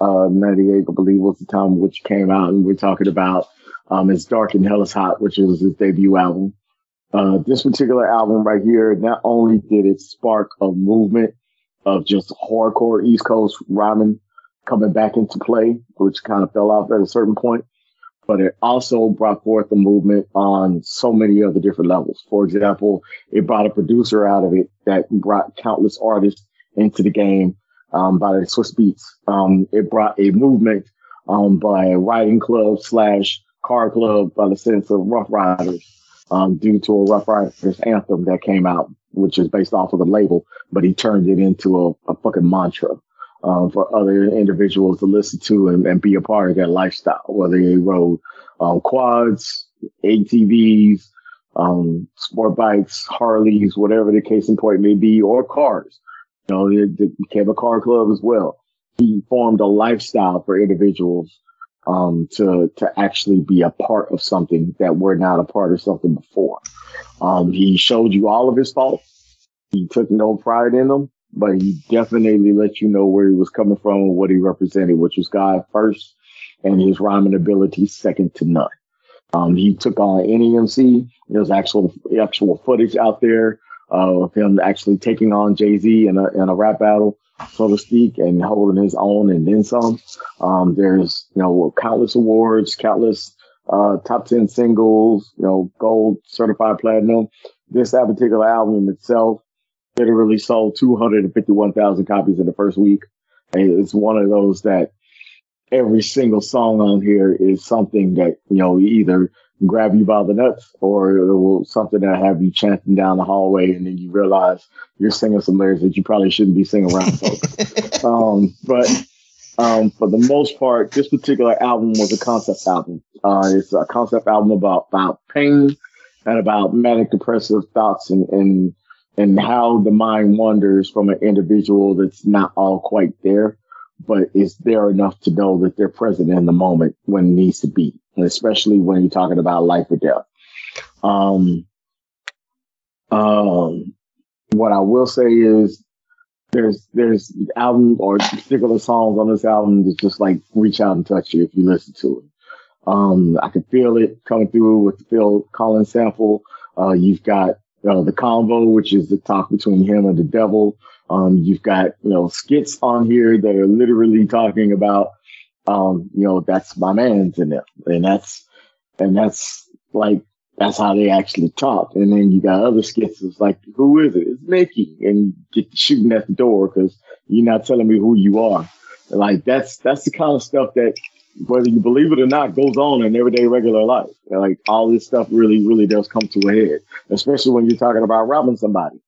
uh, 0.00 0.28
98, 0.30 0.84
I 0.88 0.92
believe 0.92 1.20
was 1.20 1.38
the 1.38 1.46
time 1.46 1.78
which 1.78 2.04
came 2.04 2.30
out. 2.30 2.50
And 2.50 2.64
we're 2.64 2.74
talking 2.74 3.08
about, 3.08 3.48
um, 3.88 4.10
It's 4.10 4.24
Dark 4.24 4.54
and 4.54 4.66
Hell 4.66 4.82
is 4.82 4.92
Hot, 4.92 5.20
which 5.20 5.38
was 5.38 5.60
his 5.60 5.74
debut 5.74 6.16
album. 6.16 6.54
Uh, 7.12 7.38
this 7.46 7.62
particular 7.62 8.06
album 8.06 8.44
right 8.44 8.62
here, 8.62 8.94
not 8.94 9.20
only 9.24 9.58
did 9.58 9.86
it 9.86 10.00
spark 10.00 10.50
a 10.60 10.70
movement 10.70 11.34
of 11.84 12.04
just 12.04 12.30
hardcore 12.30 13.04
East 13.06 13.24
Coast 13.24 13.56
rhyming 13.68 14.20
coming 14.66 14.92
back 14.92 15.16
into 15.16 15.38
play, 15.38 15.78
which 15.96 16.22
kind 16.24 16.42
of 16.42 16.52
fell 16.52 16.70
off 16.70 16.90
at 16.90 17.00
a 17.00 17.06
certain 17.06 17.36
point, 17.36 17.64
but 18.26 18.40
it 18.40 18.56
also 18.60 19.08
brought 19.08 19.44
forth 19.44 19.70
a 19.70 19.76
movement 19.76 20.26
on 20.34 20.82
so 20.82 21.12
many 21.12 21.42
other 21.42 21.60
different 21.60 21.88
levels. 21.88 22.24
For 22.28 22.44
example, 22.44 23.02
it 23.30 23.46
brought 23.46 23.66
a 23.66 23.70
producer 23.70 24.26
out 24.26 24.44
of 24.44 24.52
it 24.52 24.68
that 24.84 25.08
brought 25.08 25.56
countless 25.56 25.98
artists 26.02 26.44
into 26.74 27.02
the 27.02 27.10
game 27.10 27.56
um, 27.92 28.18
by 28.18 28.32
the 28.32 28.46
Swizz 28.46 28.74
Beatz. 28.74 29.02
Um, 29.26 29.68
it 29.72 29.90
brought 29.90 30.18
a 30.18 30.30
movement 30.30 30.86
um, 31.28 31.58
by 31.58 31.86
a 31.86 31.98
riding 31.98 32.40
club 32.40 32.80
slash 32.80 33.42
car 33.64 33.90
club 33.90 34.34
by 34.34 34.48
the 34.48 34.56
sense 34.56 34.90
of 34.90 35.00
Ruff 35.00 35.26
Ryders 35.28 35.84
um, 36.30 36.56
due 36.56 36.78
to 36.80 36.92
a 36.92 37.04
Ruff 37.04 37.28
Ryders 37.28 37.80
anthem 37.80 38.24
that 38.24 38.42
came 38.42 38.66
out, 38.66 38.90
which 39.12 39.38
is 39.38 39.48
based 39.48 39.72
off 39.72 39.92
of 39.92 39.98
the 39.98 40.04
label, 40.04 40.46
but 40.72 40.84
he 40.84 40.94
turned 40.94 41.28
it 41.28 41.38
into 41.38 41.96
a, 42.06 42.12
a 42.12 42.16
fucking 42.16 42.48
mantra. 42.48 42.90
Um, 43.44 43.70
for 43.70 43.94
other 43.94 44.24
individuals 44.24 44.98
to 44.98 45.04
listen 45.04 45.38
to 45.40 45.68
and, 45.68 45.86
and, 45.86 46.00
be 46.00 46.14
a 46.14 46.20
part 46.20 46.50
of 46.50 46.56
that 46.56 46.70
lifestyle, 46.70 47.22
whether 47.28 47.62
they 47.62 47.76
rode 47.76 48.18
um, 48.60 48.80
quads, 48.80 49.68
ATVs, 50.02 51.06
um, 51.54 52.08
sport 52.16 52.56
bikes, 52.56 53.06
Harleys, 53.06 53.76
whatever 53.76 54.10
the 54.10 54.20
case 54.20 54.48
in 54.48 54.56
point 54.56 54.80
may 54.80 54.94
be, 54.94 55.20
or 55.22 55.44
cars. 55.44 56.00
You 56.48 56.54
know, 56.54 56.68
it, 56.70 57.18
became 57.18 57.48
a 57.48 57.54
car 57.54 57.80
club 57.80 58.10
as 58.12 58.20
well. 58.22 58.58
He 58.98 59.22
formed 59.28 59.60
a 59.60 59.66
lifestyle 59.66 60.42
for 60.42 60.60
individuals 60.60 61.38
um, 61.86 62.28
to 62.32 62.70
to 62.76 62.98
actually 62.98 63.40
be 63.40 63.62
a 63.62 63.70
part 63.70 64.10
of 64.12 64.22
something 64.22 64.74
that 64.78 64.96
were 64.96 65.16
not 65.16 65.40
a 65.40 65.44
part 65.44 65.72
of 65.72 65.80
something 65.80 66.14
before. 66.14 66.60
Um, 67.20 67.52
he 67.52 67.76
showed 67.76 68.12
you 68.12 68.28
all 68.28 68.48
of 68.48 68.56
his 68.56 68.72
faults. 68.72 69.48
He 69.70 69.86
took 69.88 70.10
no 70.10 70.36
pride 70.36 70.74
in 70.74 70.88
them, 70.88 71.10
but 71.32 71.60
he 71.60 71.82
definitely 71.90 72.52
let 72.52 72.80
you 72.80 72.88
know 72.88 73.06
where 73.06 73.28
he 73.28 73.34
was 73.34 73.50
coming 73.50 73.76
from 73.76 73.96
and 73.96 74.16
what 74.16 74.30
he 74.30 74.36
represented, 74.36 74.98
which 74.98 75.16
was 75.16 75.28
God 75.28 75.64
first 75.72 76.14
and 76.64 76.80
his 76.80 77.00
rhyming 77.00 77.34
ability 77.34 77.86
second 77.86 78.34
to 78.36 78.44
none. 78.44 78.68
Um, 79.32 79.56
he 79.56 79.74
took 79.74 79.98
on 79.98 80.20
any 80.24 80.56
MC. 80.56 81.08
There's 81.28 81.50
actual 81.50 81.92
actual 82.20 82.58
footage 82.64 82.96
out 82.96 83.20
there 83.20 83.60
of 83.88 84.34
him 84.34 84.58
actually 84.60 84.98
taking 84.98 85.32
on 85.32 85.56
Jay 85.56 85.78
Z 85.78 86.06
in 86.06 86.18
a 86.18 86.26
in 86.28 86.48
a 86.48 86.54
rap 86.54 86.78
battle, 86.80 87.18
so 87.52 87.68
to 87.68 87.78
speak, 87.78 88.18
and 88.18 88.42
holding 88.42 88.82
his 88.82 88.94
own 88.94 89.30
and 89.30 89.46
then 89.46 89.64
some. 89.64 90.00
Um, 90.40 90.74
there's 90.74 91.26
you 91.34 91.42
know 91.42 91.72
countless 91.80 92.14
awards, 92.14 92.74
countless 92.74 93.34
uh, 93.68 93.98
top 93.98 94.26
ten 94.26 94.48
singles, 94.48 95.32
you 95.36 95.44
know, 95.44 95.70
gold, 95.78 96.18
certified 96.24 96.78
platinum. 96.78 97.28
This 97.68 97.90
particular 97.90 98.48
album 98.48 98.88
itself 98.88 99.40
literally 99.98 100.38
sold 100.38 100.76
251,000 100.76 102.06
copies 102.06 102.38
in 102.38 102.46
the 102.46 102.52
first 102.52 102.76
week. 102.76 103.02
And 103.52 103.80
it's 103.80 103.94
one 103.94 104.18
of 104.18 104.28
those 104.28 104.62
that 104.62 104.92
every 105.72 106.02
single 106.02 106.40
song 106.40 106.80
on 106.80 107.02
here 107.02 107.32
is 107.32 107.64
something 107.64 108.14
that 108.14 108.36
you 108.48 108.56
know 108.56 108.78
either 108.78 109.30
grab 109.64 109.94
you 109.94 110.04
by 110.04 110.22
the 110.22 110.34
nuts 110.34 110.74
or 110.80 111.16
it 111.16 111.34
will 111.34 111.64
something 111.64 112.00
that 112.00 112.18
have 112.18 112.42
you 112.42 112.50
chanting 112.50 112.94
down 112.94 113.16
the 113.16 113.24
hallway 113.24 113.72
and 113.72 113.86
then 113.86 113.96
you 113.96 114.10
realize 114.10 114.66
you're 114.98 115.10
singing 115.10 115.40
some 115.40 115.56
lyrics 115.56 115.82
that 115.82 115.96
you 115.96 116.02
probably 116.02 116.30
shouldn't 116.30 116.56
be 116.56 116.64
singing 116.64 116.92
around 116.92 117.18
folks. 117.18 118.04
um, 118.04 118.54
but 118.64 118.86
um, 119.58 119.90
for 119.90 120.10
the 120.10 120.18
most 120.18 120.58
part, 120.58 120.92
this 120.92 121.08
particular 121.08 121.60
album 121.62 121.90
was 121.90 122.12
a 122.12 122.22
concept 122.22 122.66
album. 122.66 123.02
Uh, 123.24 123.50
it's 123.54 123.72
a 123.72 123.86
concept 123.86 124.26
album 124.26 124.50
about, 124.50 124.88
about 124.92 125.20
pain 125.32 125.74
and 126.26 126.38
about 126.38 126.74
manic 126.74 127.10
depressive 127.10 127.62
thoughts 127.72 128.10
and, 128.10 128.28
and, 128.28 128.74
and 129.16 129.40
how 129.40 129.80
the 129.80 129.90
mind 129.90 130.36
wanders 130.36 130.90
from 130.90 131.08
an 131.08 131.18
individual 131.22 131.94
that's 131.94 132.26
not 132.26 132.52
all 132.56 132.80
quite 132.80 133.14
there, 133.22 133.56
but 134.06 134.28
is 134.34 134.58
there 134.58 134.90
enough 134.90 135.18
to 135.20 135.30
know 135.30 135.58
that 135.60 135.78
they're 135.78 135.88
present 135.88 136.30
in 136.30 136.44
the 136.44 136.52
moment 136.52 136.94
when 137.04 137.24
it 137.24 137.32
needs 137.32 137.60
to 137.60 137.68
be 137.68 137.98
especially 138.24 138.78
when 138.78 139.02
you're 139.02 139.10
talking 139.10 139.38
about 139.38 139.64
life 139.64 139.86
or 139.90 139.96
death. 139.96 140.24
Um, 141.02 141.66
um, 143.10 143.94
what 144.52 144.72
I 144.72 144.80
will 144.80 145.06
say 145.06 145.26
is 145.26 145.82
there's 146.52 146.86
there's 146.94 147.34
album 147.56 147.96
or 148.00 148.18
particular 148.18 148.78
songs 148.78 149.18
on 149.18 149.30
this 149.30 149.44
album 149.44 149.84
that 149.84 149.98
just 149.98 150.20
like 150.20 150.40
reach 150.54 150.80
out 150.80 150.96
and 150.96 151.06
touch 151.06 151.34
you 151.34 151.44
if 151.44 151.54
you 151.54 151.64
listen 151.64 151.94
to 152.00 152.20
it. 152.20 152.24
Um, 152.86 153.38
I 153.42 153.48
can 153.48 153.64
feel 153.64 153.96
it 153.96 154.18
coming 154.24 154.48
through 154.48 154.78
with 154.78 154.98
the 154.98 155.04
Phil 155.04 155.46
Collins 155.52 155.90
sample. 155.90 156.42
Uh, 156.78 156.92
you've 156.92 157.22
got 157.22 157.58
uh, 157.88 158.02
the 158.02 158.12
convo, 158.12 158.72
which 158.72 158.94
is 158.94 159.08
the 159.08 159.18
talk 159.18 159.50
between 159.50 159.84
him 159.84 160.06
and 160.06 160.16
the 160.16 160.24
devil. 160.24 160.76
Um, 161.10 161.38
you've 161.38 161.62
got, 161.62 161.92
you 162.02 162.10
know, 162.10 162.28
skits 162.28 162.78
on 162.82 163.06
here 163.06 163.38
that 163.38 163.56
are 163.56 163.66
literally 163.66 164.26
talking 164.26 164.72
about, 164.72 165.10
um, 165.66 166.10
you 166.14 166.24
know, 166.24 166.40
that's 166.40 166.76
my 166.76 166.92
man's 166.92 167.38
in 167.38 167.52
it. 167.52 167.64
And 167.86 168.04
that's, 168.04 168.46
and 168.98 169.16
that's 169.16 169.68
like, 169.92 170.22
that's 170.58 170.78
how 170.78 170.94
they 170.94 171.10
actually 171.10 171.50
talk. 171.50 171.92
And 171.94 172.12
then 172.12 172.32
you 172.32 172.40
got 172.40 172.64
other 172.64 172.82
skits. 172.82 173.22
It's 173.22 173.40
like, 173.40 173.58
who 173.74 174.00
is 174.00 174.16
it? 174.16 174.26
It's 174.26 174.42
Nikki. 174.42 174.96
And 175.02 175.34
you 175.52 175.62
get 175.62 175.76
shooting 175.76 176.12
at 176.12 176.26
the 176.26 176.32
door 176.32 176.68
because 176.68 176.98
you're 177.26 177.44
not 177.44 177.66
telling 177.66 177.88
me 177.88 177.98
who 177.98 178.14
you 178.14 178.40
are. 178.40 178.68
Like 179.10 179.44
that's, 179.44 179.76
that's 179.78 180.04
the 180.04 180.10
kind 180.10 180.32
of 180.32 180.42
stuff 180.42 180.74
that 180.74 180.94
whether 181.46 181.68
you 181.68 181.80
believe 181.80 182.12
it 182.12 182.20
or 182.20 182.26
not, 182.26 182.54
goes 182.54 182.76
on 182.76 183.04
in 183.04 183.14
everyday 183.14 183.46
regular 183.46 183.82
life. 183.82 184.08
Like 184.30 184.58
all 184.66 184.90
this 184.90 185.06
stuff 185.06 185.28
really, 185.30 185.66
really 185.66 185.86
does 185.86 186.08
come 186.08 186.22
to 186.28 186.48
a 186.48 186.52
head, 186.52 186.80
especially 187.10 187.52
when 187.52 187.68
you're 187.68 187.78
talking 187.78 188.02
about 188.02 188.24
robbing 188.24 188.56
somebody. 188.56 188.98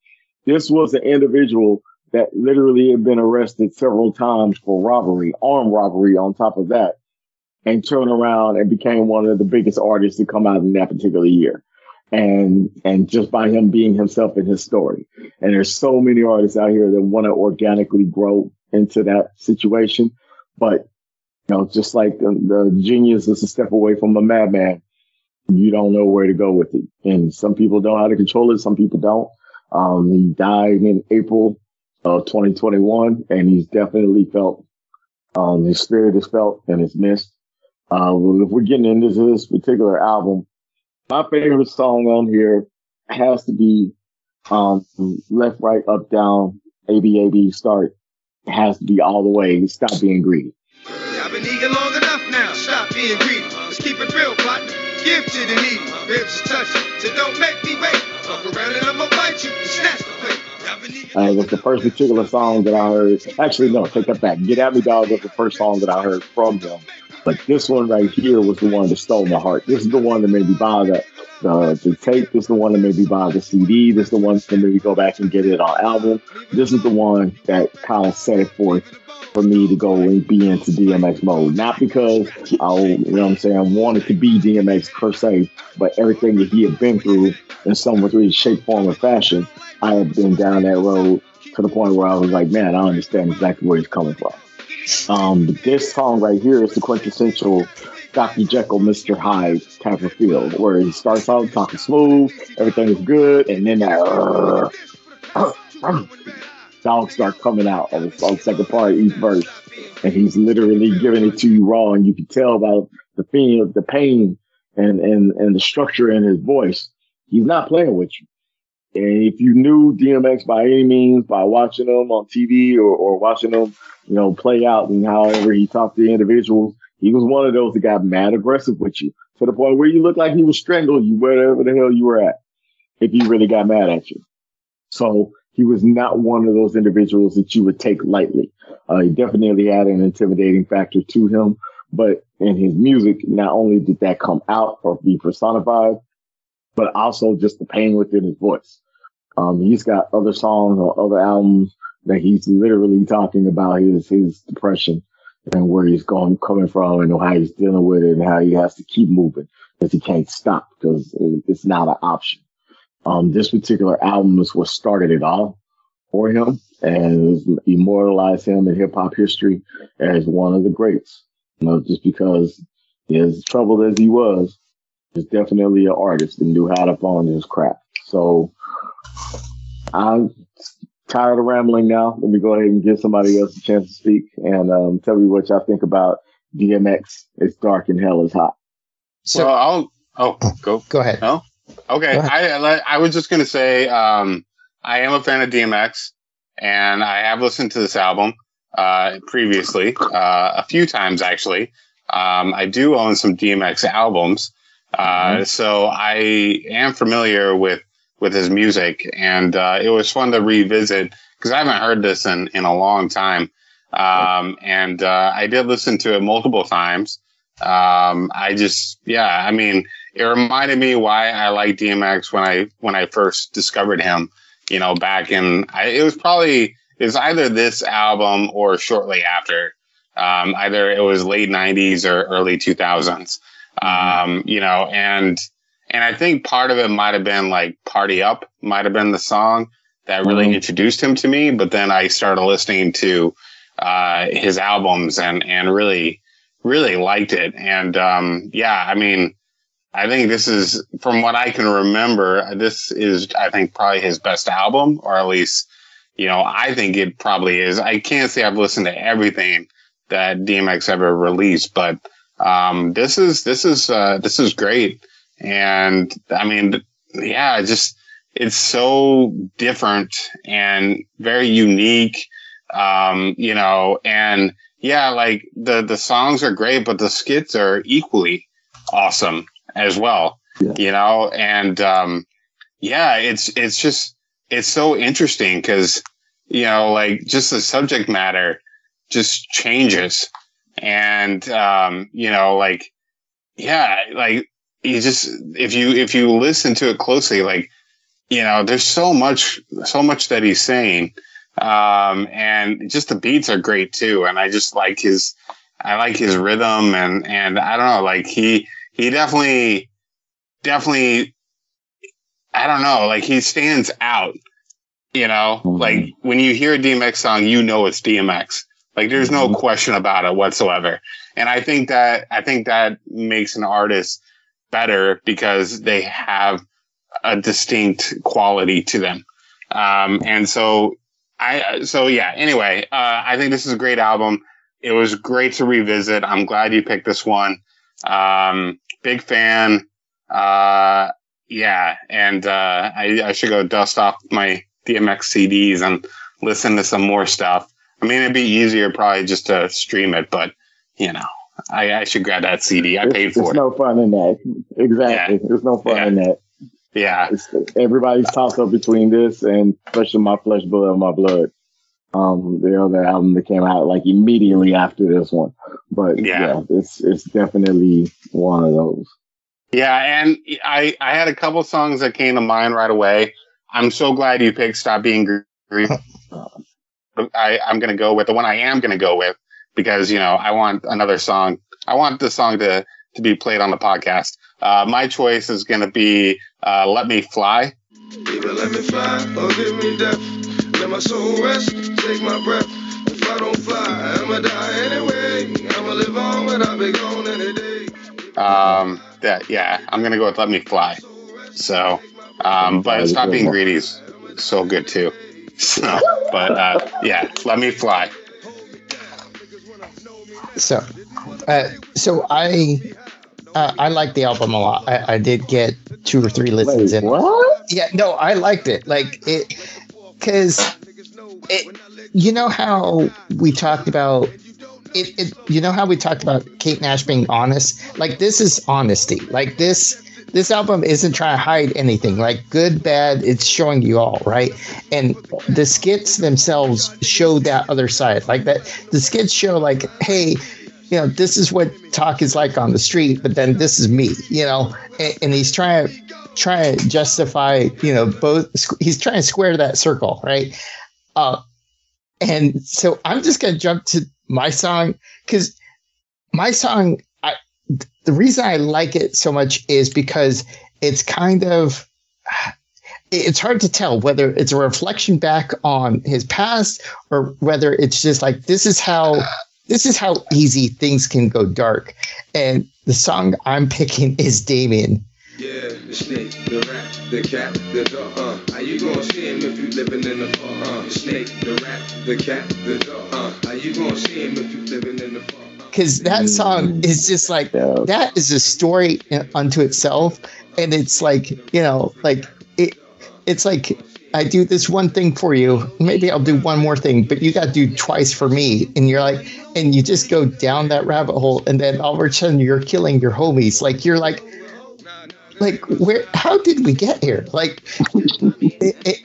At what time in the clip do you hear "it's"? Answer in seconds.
36.81-36.95, 161.49-161.65, 187.39-187.57, 268.35-268.57, 283.17-283.49, 283.57-283.81, 284.51-284.69, 317.87-318.01, 353.03-353.13, 353.29-353.37, 357.31-357.49, 366.71-367.03, 367.03-367.25, 433.25-433.47, 460.81-461.03, 463.11-463.39, 464.33-464.53, 467.75-468.03, 490.75-491.01, 493.27-493.45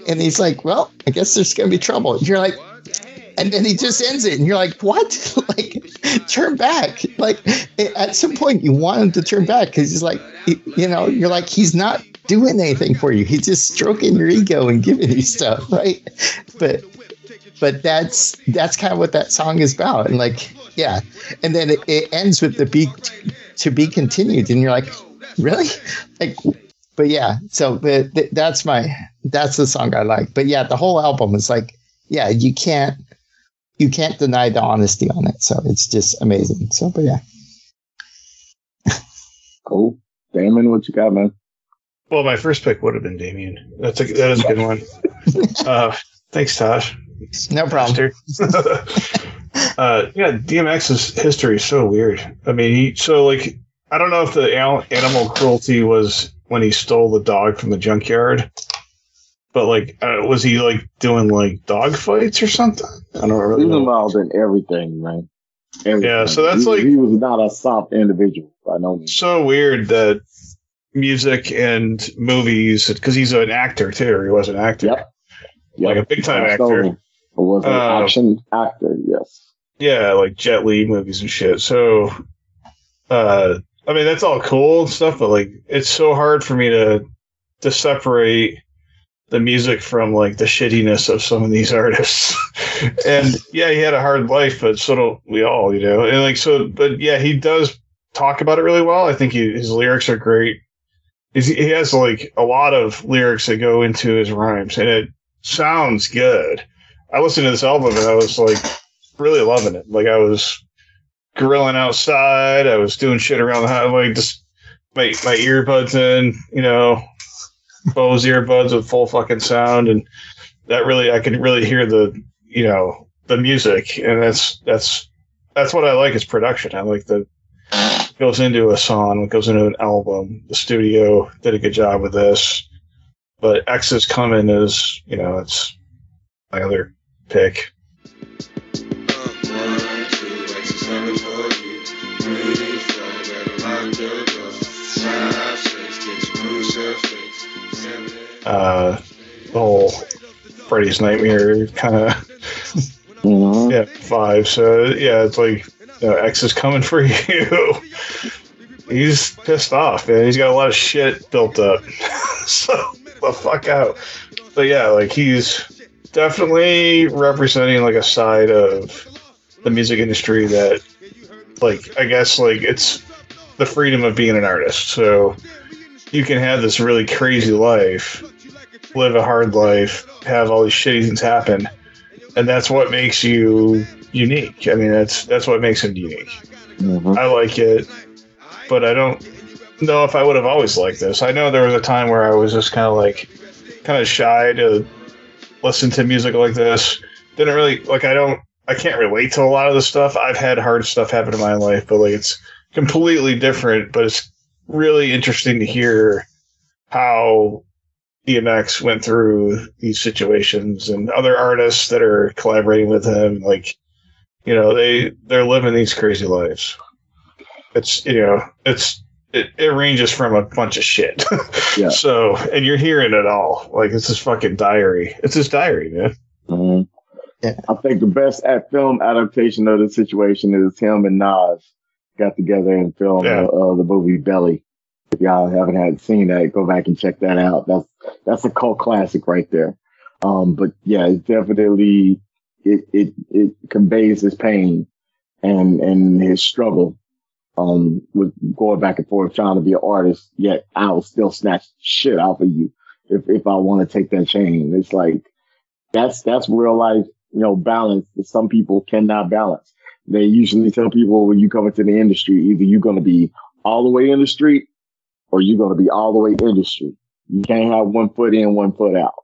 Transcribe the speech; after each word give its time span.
and 0.07 0.21
he's 0.21 0.39
like, 0.39 0.65
well, 0.65 0.91
I 1.07 1.11
guess 1.11 1.33
there's 1.33 1.53
to 1.53 1.67
be 1.67 1.77
trouble. 1.77 2.17
You're 2.19 2.39
like, 2.39 2.55
and 3.37 3.51
then 3.51 3.65
he 3.65 3.75
just 3.75 4.01
ends 4.01 4.25
it. 4.25 4.37
And 4.37 4.47
you're 4.47 4.55
like, 4.55 4.81
what? 4.81 5.43
like, 5.57 5.83
turn 6.27 6.55
back. 6.55 7.03
Like, 7.17 7.39
at 7.79 8.15
some 8.15 8.35
point 8.35 8.63
you 8.63 8.73
want 8.73 9.01
him 9.01 9.11
to 9.13 9.21
turn 9.21 9.45
back 9.45 9.69
because 9.69 9.91
he's 9.91 10.03
like, 10.03 10.21
you 10.77 10.87
know, 10.87 11.07
you're 11.07 11.29
like, 11.29 11.47
he's 11.47 11.73
not 11.73 12.03
doing 12.27 12.59
anything 12.59 12.95
for 12.95 13.11
you. 13.11 13.25
He's 13.25 13.45
just 13.45 13.73
stroking 13.73 14.15
your 14.15 14.27
ego 14.27 14.67
and 14.67 14.83
giving 14.83 15.11
you 15.11 15.21
stuff, 15.21 15.71
right? 15.71 16.01
But 16.59 16.83
but 17.59 17.81
that's 17.81 18.37
that's 18.47 18.75
kind 18.75 18.91
of 18.91 18.99
what 18.99 19.11
that 19.13 19.31
song 19.31 19.59
is 19.59 19.73
about. 19.73 20.07
And 20.07 20.17
like, 20.17 20.53
yeah. 20.77 20.99
And 21.43 21.55
then 21.55 21.69
it, 21.69 21.79
it 21.87 22.13
ends 22.13 22.41
with 22.41 22.57
the 22.57 22.65
be 22.65 22.87
to 23.57 23.71
be 23.71 23.87
continued, 23.87 24.49
and 24.49 24.61
you're 24.61 24.71
like, 24.71 24.91
really? 25.37 25.67
Like, 26.19 26.37
but 26.95 27.07
yeah. 27.07 27.37
So 27.49 27.77
but 27.77 28.13
th- 28.13 28.31
that's 28.31 28.65
my 28.65 28.93
that's 29.25 29.57
the 29.57 29.67
song 29.67 29.95
I 29.95 30.03
like. 30.03 30.33
But 30.33 30.45
yeah, 30.47 30.63
the 30.63 30.77
whole 30.77 31.01
album 31.01 31.35
is 31.35 31.49
like, 31.49 31.73
yeah, 32.07 32.29
you 32.29 32.53
can't 32.53 32.95
you 33.77 33.89
can't 33.89 34.17
deny 34.19 34.49
the 34.49 34.61
honesty 34.61 35.09
on 35.09 35.27
it. 35.27 35.41
So 35.41 35.59
it's 35.65 35.87
just 35.87 36.21
amazing. 36.21 36.71
So, 36.71 36.89
but 36.89 37.03
yeah. 37.03 37.19
Cool. 39.65 39.97
Damon, 40.33 40.69
what 40.69 40.87
you 40.87 40.93
got, 40.93 41.13
man? 41.13 41.33
Well, 42.09 42.23
my 42.23 42.35
first 42.35 42.63
pick 42.63 42.81
would 42.83 42.93
have 42.93 43.03
been 43.03 43.17
Damien. 43.17 43.73
That's 43.79 43.99
a 44.01 44.03
that 44.03 44.31
is 44.31 44.43
a 44.43 44.47
good 44.47 44.59
one. 44.59 44.81
uh, 45.65 45.95
thanks, 46.31 46.57
Taj. 46.57 46.93
No 47.51 47.67
problem. 47.67 48.11
Uh, 49.77 50.11
yeah, 50.15 50.31
DMX's 50.31 51.13
history 51.19 51.57
is 51.57 51.63
so 51.63 51.85
weird. 51.85 52.19
I 52.45 52.53
mean, 52.53 52.75
he 52.75 52.95
so 52.95 53.25
like 53.25 53.57
I 53.93 53.99
don't 53.99 54.09
know 54.09 54.23
if 54.23 54.33
the 54.33 54.55
animal 54.57 55.29
cruelty 55.29 55.83
was 55.83 56.33
when 56.45 56.63
he 56.63 56.71
stole 56.71 57.11
the 57.11 57.21
dog 57.23 57.57
from 57.59 57.69
the 57.69 57.77
junkyard, 57.77 58.49
but 59.53 59.67
like, 59.67 59.97
uh, 60.01 60.21
was 60.25 60.41
he 60.41 60.59
like 60.59 60.81
doing 60.99 61.27
like 61.27 61.63
dog 61.67 61.95
fights 61.95 62.41
or 62.41 62.47
something? 62.47 62.87
I 63.13 63.19
don't 63.27 63.33
really 63.33 63.61
He 63.61 63.65
was 63.67 63.73
know. 63.73 63.79
involved 63.81 64.15
in 64.15 64.31
everything, 64.35 64.99
man. 65.03 65.29
Everything. 65.85 66.09
Yeah, 66.09 66.25
so 66.25 66.41
that's 66.41 66.63
He- 66.63 66.69
like- 66.71 66.79
he 66.83 66.95
was 66.95 67.11
not 67.11 67.37
a 67.39 67.51
soft 67.51 67.93
individual. 67.93 68.51
I 68.67 68.79
know. 68.79 68.99
So 69.05 69.45
weird 69.45 69.89
that 69.89 70.21
music 70.95 71.51
and 71.51 72.09
movies, 72.17 72.87
because 72.91 73.13
he's 73.13 73.31
an 73.31 73.51
actor 73.51 73.91
too. 73.91 74.23
He 74.23 74.29
was 74.29 74.49
an 74.49 74.55
actor, 74.55 74.87
Yep. 74.87 75.09
like 75.77 75.97
a 75.97 76.05
big 76.07 76.23
time 76.23 76.45
actor. 76.45 76.97
Was 77.35 77.63
an 77.63 77.71
Uh, 77.73 78.01
action 78.01 78.39
actor. 78.51 78.97
Yes. 79.05 79.51
Yeah, 79.77 80.13
like 80.13 80.33
Jet 80.35 80.65
Li 80.65 80.83
movies 80.85 81.21
and 81.21 81.29
shit. 81.29 81.59
So, 81.61 82.09
uh, 83.11 83.59
I 83.87 83.93
mean, 83.93 84.05
that's 84.05 84.23
all 84.23 84.39
cool 84.41 84.81
and 84.81 84.89
stuff, 84.89 85.19
but 85.19 85.29
like, 85.29 85.51
it's 85.67 85.89
so 85.89 86.15
hard 86.15 86.43
for 86.43 86.55
me 86.55 86.69
to 86.69 87.05
to 87.61 87.71
separate 87.71 88.59
the 89.29 89.39
music 89.39 89.81
from 89.81 90.13
like 90.13 90.37
the 90.37 90.45
shittiness 90.45 91.11
of 91.11 91.21
some 91.21 91.43
of 91.43 91.49
these 91.49 91.73
artists. 91.83 92.35
and 93.05 93.35
yeah, 93.51 93.71
he 93.71 93.79
had 93.79 93.93
a 93.93 94.01
hard 94.01 94.29
life, 94.29 94.61
but 94.61 94.77
so 94.79 94.95
do 94.95 95.21
we 95.27 95.43
all, 95.43 95.73
you 95.73 95.81
know. 95.81 96.05
And 96.05 96.21
like, 96.21 96.37
so, 96.37 96.67
but 96.67 96.99
yeah, 96.99 97.17
he 97.17 97.37
does 97.37 97.77
talk 98.13 98.41
about 98.41 98.59
it 98.59 98.63
really 98.63 98.81
well. 98.81 99.07
I 99.07 99.13
think 99.13 99.33
he, 99.33 99.51
his 99.51 99.71
lyrics 99.71 100.09
are 100.09 100.17
great. 100.17 100.59
He's, 101.33 101.47
he 101.47 101.69
has 101.69 101.93
like 101.93 102.31
a 102.37 102.43
lot 102.43 102.73
of 102.73 103.03
lyrics 103.05 103.47
that 103.47 103.57
go 103.57 103.81
into 103.81 104.13
his 104.13 104.31
rhymes, 104.31 104.77
and 104.77 104.87
it 104.87 105.09
sounds 105.41 106.07
good. 106.07 106.63
I 107.13 107.19
listened 107.19 107.45
to 107.45 107.51
this 107.51 107.63
album 107.63 107.95
and 107.95 108.07
I 108.07 108.15
was 108.15 108.39
like 108.39 108.57
really 109.17 109.41
loving 109.41 109.75
it. 109.75 109.89
Like 109.89 110.07
I 110.07 110.17
was 110.17 110.63
grilling 111.35 111.75
outside. 111.75 112.67
I 112.67 112.77
was 112.77 112.97
doing 112.97 113.19
shit 113.19 113.41
around 113.41 113.63
the 113.63 113.67
house, 113.67 113.91
like 113.91 114.15
just 114.15 114.43
my 114.95 115.13
my 115.23 115.35
earbuds 115.35 115.95
in, 115.95 116.35
you 116.51 116.61
know, 116.61 117.03
Bose 117.93 118.25
earbuds 118.25 118.73
with 118.73 118.87
full 118.87 119.07
fucking 119.07 119.39
sound, 119.39 119.87
and 119.87 120.07
that 120.67 120.85
really 120.85 121.11
I 121.11 121.19
could 121.19 121.41
really 121.41 121.65
hear 121.65 121.85
the 121.85 122.13
you 122.45 122.63
know 122.63 123.07
the 123.27 123.37
music, 123.37 123.97
and 123.97 124.21
that's 124.21 124.59
that's 124.59 125.09
that's 125.55 125.73
what 125.73 125.85
I 125.85 125.93
like 125.93 126.15
is 126.15 126.25
production. 126.25 126.75
I 126.75 126.81
like 126.81 127.05
the 127.05 127.25
goes 128.19 128.39
into 128.39 128.69
a 128.69 128.77
song, 128.77 129.27
goes 129.27 129.47
into 129.47 129.65
an 129.65 129.75
album. 129.79 130.43
The 130.47 130.55
studio 130.55 131.29
did 131.41 131.53
a 131.53 131.59
good 131.59 131.73
job 131.73 132.01
with 132.01 132.13
this, 132.13 132.67
but 133.39 133.67
X 133.67 133.91
is 133.91 134.05
coming 134.05 134.49
is 134.49 135.01
you 135.05 135.17
know 135.17 135.39
it's 135.39 135.75
my 136.51 136.61
other 136.61 136.93
pick. 137.29 137.72
Coming 140.93 141.17
for 141.17 141.47
you. 141.63 141.83
Three, 142.21 142.77
four, 142.79 143.11
better 143.23 143.57
lock 143.63 143.99
your 143.99 144.25
door. 144.25 144.51
Five, 144.51 145.59
six, 145.59 146.05
get 146.05 146.23
your 146.23 146.35
crucifix. 146.37 148.45
Uh, 148.45 149.01
the 149.51 149.59
whole 149.59 149.89
Freddy's 149.89 151.01
Nightmare 151.01 151.67
kind 151.67 151.95
of 151.95 152.11
Mhm. 153.23 153.71
yeah 153.71 153.85
five. 153.85 154.47
So 154.47 154.85
yeah, 154.85 155.23
it's 155.23 155.37
like 155.37 155.65
know, 156.01 156.15
X 156.15 156.43
is 156.43 156.53
coming 156.53 156.81
for 156.81 157.01
you. 157.03 157.75
He's 158.89 159.35
pissed 159.37 159.71
off, 159.73 160.09
and 160.09 160.25
He's 160.25 160.37
got 160.37 160.49
a 160.49 160.53
lot 160.53 160.67
of 160.67 160.75
shit 160.75 161.29
built 161.31 161.57
up. 161.57 161.83
so 162.45 162.73
the 163.21 163.33
fuck 163.33 163.67
out. 163.67 163.97
But 164.55 164.67
yeah, 164.67 164.87
like 164.87 165.11
he's 165.11 165.63
definitely 166.11 167.07
representing 167.07 167.81
like 167.81 167.95
a 167.95 168.03
side 168.03 168.51
of 168.51 169.07
the 169.63 169.69
music 169.69 169.99
industry 169.99 170.45
that, 170.47 170.81
like, 171.61 171.97
I 171.97 172.05
guess 172.05 172.39
like 172.39 172.61
it's 172.61 173.03
the 173.57 173.65
freedom 173.65 174.03
of 174.03 174.15
being 174.15 174.35
an 174.37 174.43
artist. 174.43 174.89
So 174.89 175.35
you 176.11 176.23
can 176.23 176.37
have 176.39 176.61
this 176.61 176.79
really 176.79 177.05
crazy 177.05 177.51
life, 177.51 178.23
live 178.95 179.15
a 179.15 179.23
hard 179.23 179.55
life, 179.55 180.07
have 180.23 180.49
all 180.49 180.63
these 180.63 180.73
shitty 180.73 181.05
things 181.05 181.21
happen, 181.21 181.67
and 182.35 182.47
that's 182.47 182.69
what 182.69 182.91
makes 182.91 183.23
you 183.23 183.85
unique. 184.11 184.67
I 184.67 184.75
mean, 184.75 184.91
that's 184.91 185.25
that's 185.25 185.47
what 185.47 185.61
makes 185.61 185.83
him 185.83 185.95
unique. 185.95 186.29
Mhm. 186.77 187.17
I 187.17 187.25
like 187.25 187.57
it, 187.57 187.87
but 188.69 188.83
I 188.83 188.93
don't 188.93 189.21
know 189.81 190.03
if 190.03 190.15
I 190.15 190.23
would 190.23 190.35
have 190.35 190.45
always 190.45 190.77
liked 190.77 190.99
this. 190.99 191.21
I 191.21 191.31
know 191.31 191.51
there 191.51 191.65
was 191.65 191.73
a 191.73 191.81
time 191.81 192.09
where 192.09 192.31
I 192.31 192.35
was 192.35 192.53
just 192.53 192.71
kind 192.71 192.87
of 192.87 192.95
like, 192.95 193.29
kind 193.83 194.01
of 194.01 194.07
shy 194.07 194.53
to 194.53 194.85
listen 195.61 195.89
to 195.91 196.03
music 196.03 196.35
like 196.35 196.53
this. 196.53 197.01
Didn't 197.35 197.55
really 197.55 197.79
like. 197.85 198.03
I 198.03 198.13
don't. 198.13 198.39
I 198.67 198.75
can't 198.75 198.99
relate 198.99 199.33
to 199.33 199.41
a 199.43 199.45
lot 199.45 199.67
of 199.67 199.73
the 199.75 199.81
stuff. 199.81 200.15
I've 200.15 200.37
had 200.37 200.57
hard 200.57 200.85
stuff 200.85 201.11
happen 201.11 201.33
in 201.33 201.39
my 201.39 201.55
life, 201.55 201.87
but 201.87 201.97
like 201.97 202.13
it's 202.13 202.39
completely 202.73 203.37
different. 203.37 203.91
But 203.91 204.05
it's 204.05 204.31
really 204.67 205.11
interesting 205.11 205.59
to 205.59 205.65
hear 205.65 206.25
how 206.89 207.63
DMX 208.27 208.81
went 208.81 209.03
through 209.03 209.67
these 209.79 209.99
situations 209.99 210.89
and 210.89 211.09
other 211.09 211.37
artists 211.37 211.89
that 211.89 212.01
are 212.01 212.31
collaborating 212.37 212.87
with 212.87 213.05
him. 213.05 213.41
Like, 213.41 213.75
you 214.45 214.55
know, 214.55 214.73
they 214.73 215.11
they're 215.25 215.43
living 215.45 215.73
these 215.73 215.93
crazy 215.93 216.25
lives. 216.25 216.77
It's 217.75 218.05
you 218.05 218.21
know, 218.21 218.41
it's 218.65 219.03
it, 219.33 219.47
it 219.57 219.73
ranges 219.73 220.11
from 220.11 220.35
a 220.35 220.43
bunch 220.43 220.77
of 220.77 220.83
shit. 220.83 221.23
Yeah. 221.75 221.89
So, 221.89 222.35
and 222.53 222.63
you're 222.63 222.77
hearing 222.77 223.13
it 223.13 223.25
all. 223.25 223.67
Like 223.73 223.89
it's 223.89 224.05
his 224.05 224.19
fucking 224.19 224.57
diary. 224.57 225.15
It's 225.23 225.33
his 225.33 225.49
diary, 225.49 225.89
man. 225.89 226.15
Mhm. 226.47 226.87
Yeah. 227.43 227.59
I 227.67 227.73
think 227.75 227.99
the 227.99 228.07
best 228.07 228.43
at 228.45 228.71
film 228.71 229.01
adaptation 229.01 229.67
of 229.67 229.79
the 229.79 229.89
situation 229.89 230.53
is 230.53 230.79
him 230.79 231.05
and 231.05 231.19
Nas 231.19 231.71
got 232.17 232.35
together 232.35 232.71
and 232.71 232.95
filmed 232.97 233.25
Yeah. 233.25 233.43
uh, 233.43 233.47
uh, 233.47 233.75
the 233.75 233.83
movie 233.83 234.17
Belly. 234.17 234.63
If 235.11 235.21
y'all 235.21 235.49
haven't 235.49 235.75
had 235.75 236.01
seen 236.01 236.27
that, 236.27 236.53
go 236.53 236.65
back 236.65 236.87
and 236.87 236.97
check 236.97 237.19
that 237.19 237.37
out. 237.37 237.67
That's 237.67 237.85
that's 238.25 238.45
a 238.45 238.49
cult 238.49 238.79
classic 238.79 239.27
right 239.27 239.49
there. 239.51 239.77
Um, 240.23 240.55
but 240.55 240.71
yeah, 240.85 241.05
it's 241.07 241.23
definitely 241.23 242.19
it 242.63 242.85
it 242.93 243.13
it 243.29 243.53
conveys 243.69 244.21
his 244.21 244.33
pain 244.35 244.87
and 245.43 245.79
and 245.81 246.21
his 246.21 246.41
struggle. 246.41 246.97
Um, 247.55 248.01
with 248.15 248.33
going 248.55 248.79
back 248.79 248.97
and 248.97 249.07
forth 249.07 249.35
trying 249.35 249.55
to 249.57 249.61
be 249.61 249.73
an 249.73 249.79
artist, 249.83 250.31
yet 250.37 250.65
I'll 250.75 251.03
still 251.03 251.29
snatch 251.29 251.63
shit 251.79 252.17
out 252.17 252.41
of 252.41 252.49
you 252.49 252.73
if 253.09 253.29
if 253.29 253.45
I 253.45 253.53
want 253.55 253.87
to 253.87 253.93
take 253.93 254.09
that 254.09 254.27
chain. 254.27 254.73
It's 254.75 254.91
like 254.91 255.21
that's 255.91 256.23
that's 256.23 256.49
real 256.49 256.75
life, 256.75 257.05
you 257.33 257.39
know, 257.39 257.55
balance 257.55 258.05
that 258.15 258.27
some 258.27 258.47
people 258.47 258.81
cannot 258.81 259.29
balance. 259.29 259.73
They 260.07 260.23
usually 260.23 260.69
tell 260.71 260.89
people 260.89 261.27
when 261.27 261.39
you 261.39 261.49
come 261.49 261.67
into 261.67 261.83
the 261.83 261.99
industry, 261.99 262.41
either 262.51 262.63
you're 262.63 262.79
going 262.79 262.97
to 262.97 263.01
be 263.01 263.31
all 263.63 263.83
the 263.83 263.89
way 263.89 264.09
in 264.09 264.19
the 264.19 264.27
street 264.27 264.67
or 265.31 265.41
you're 265.41 265.57
going 265.57 265.75
to 265.75 265.81
be 265.81 265.89
all 265.89 266.13
the 266.13 266.19
way 266.19 266.31
in 266.31 266.55
the 266.57 266.65
street. 266.65 266.95
You 267.29 267.41
can't 267.41 267.73
have 267.73 267.87
one 267.87 268.09
foot 268.09 268.35
in, 268.35 268.53
one 268.53 268.73
foot 268.73 268.95
out. 268.95 269.15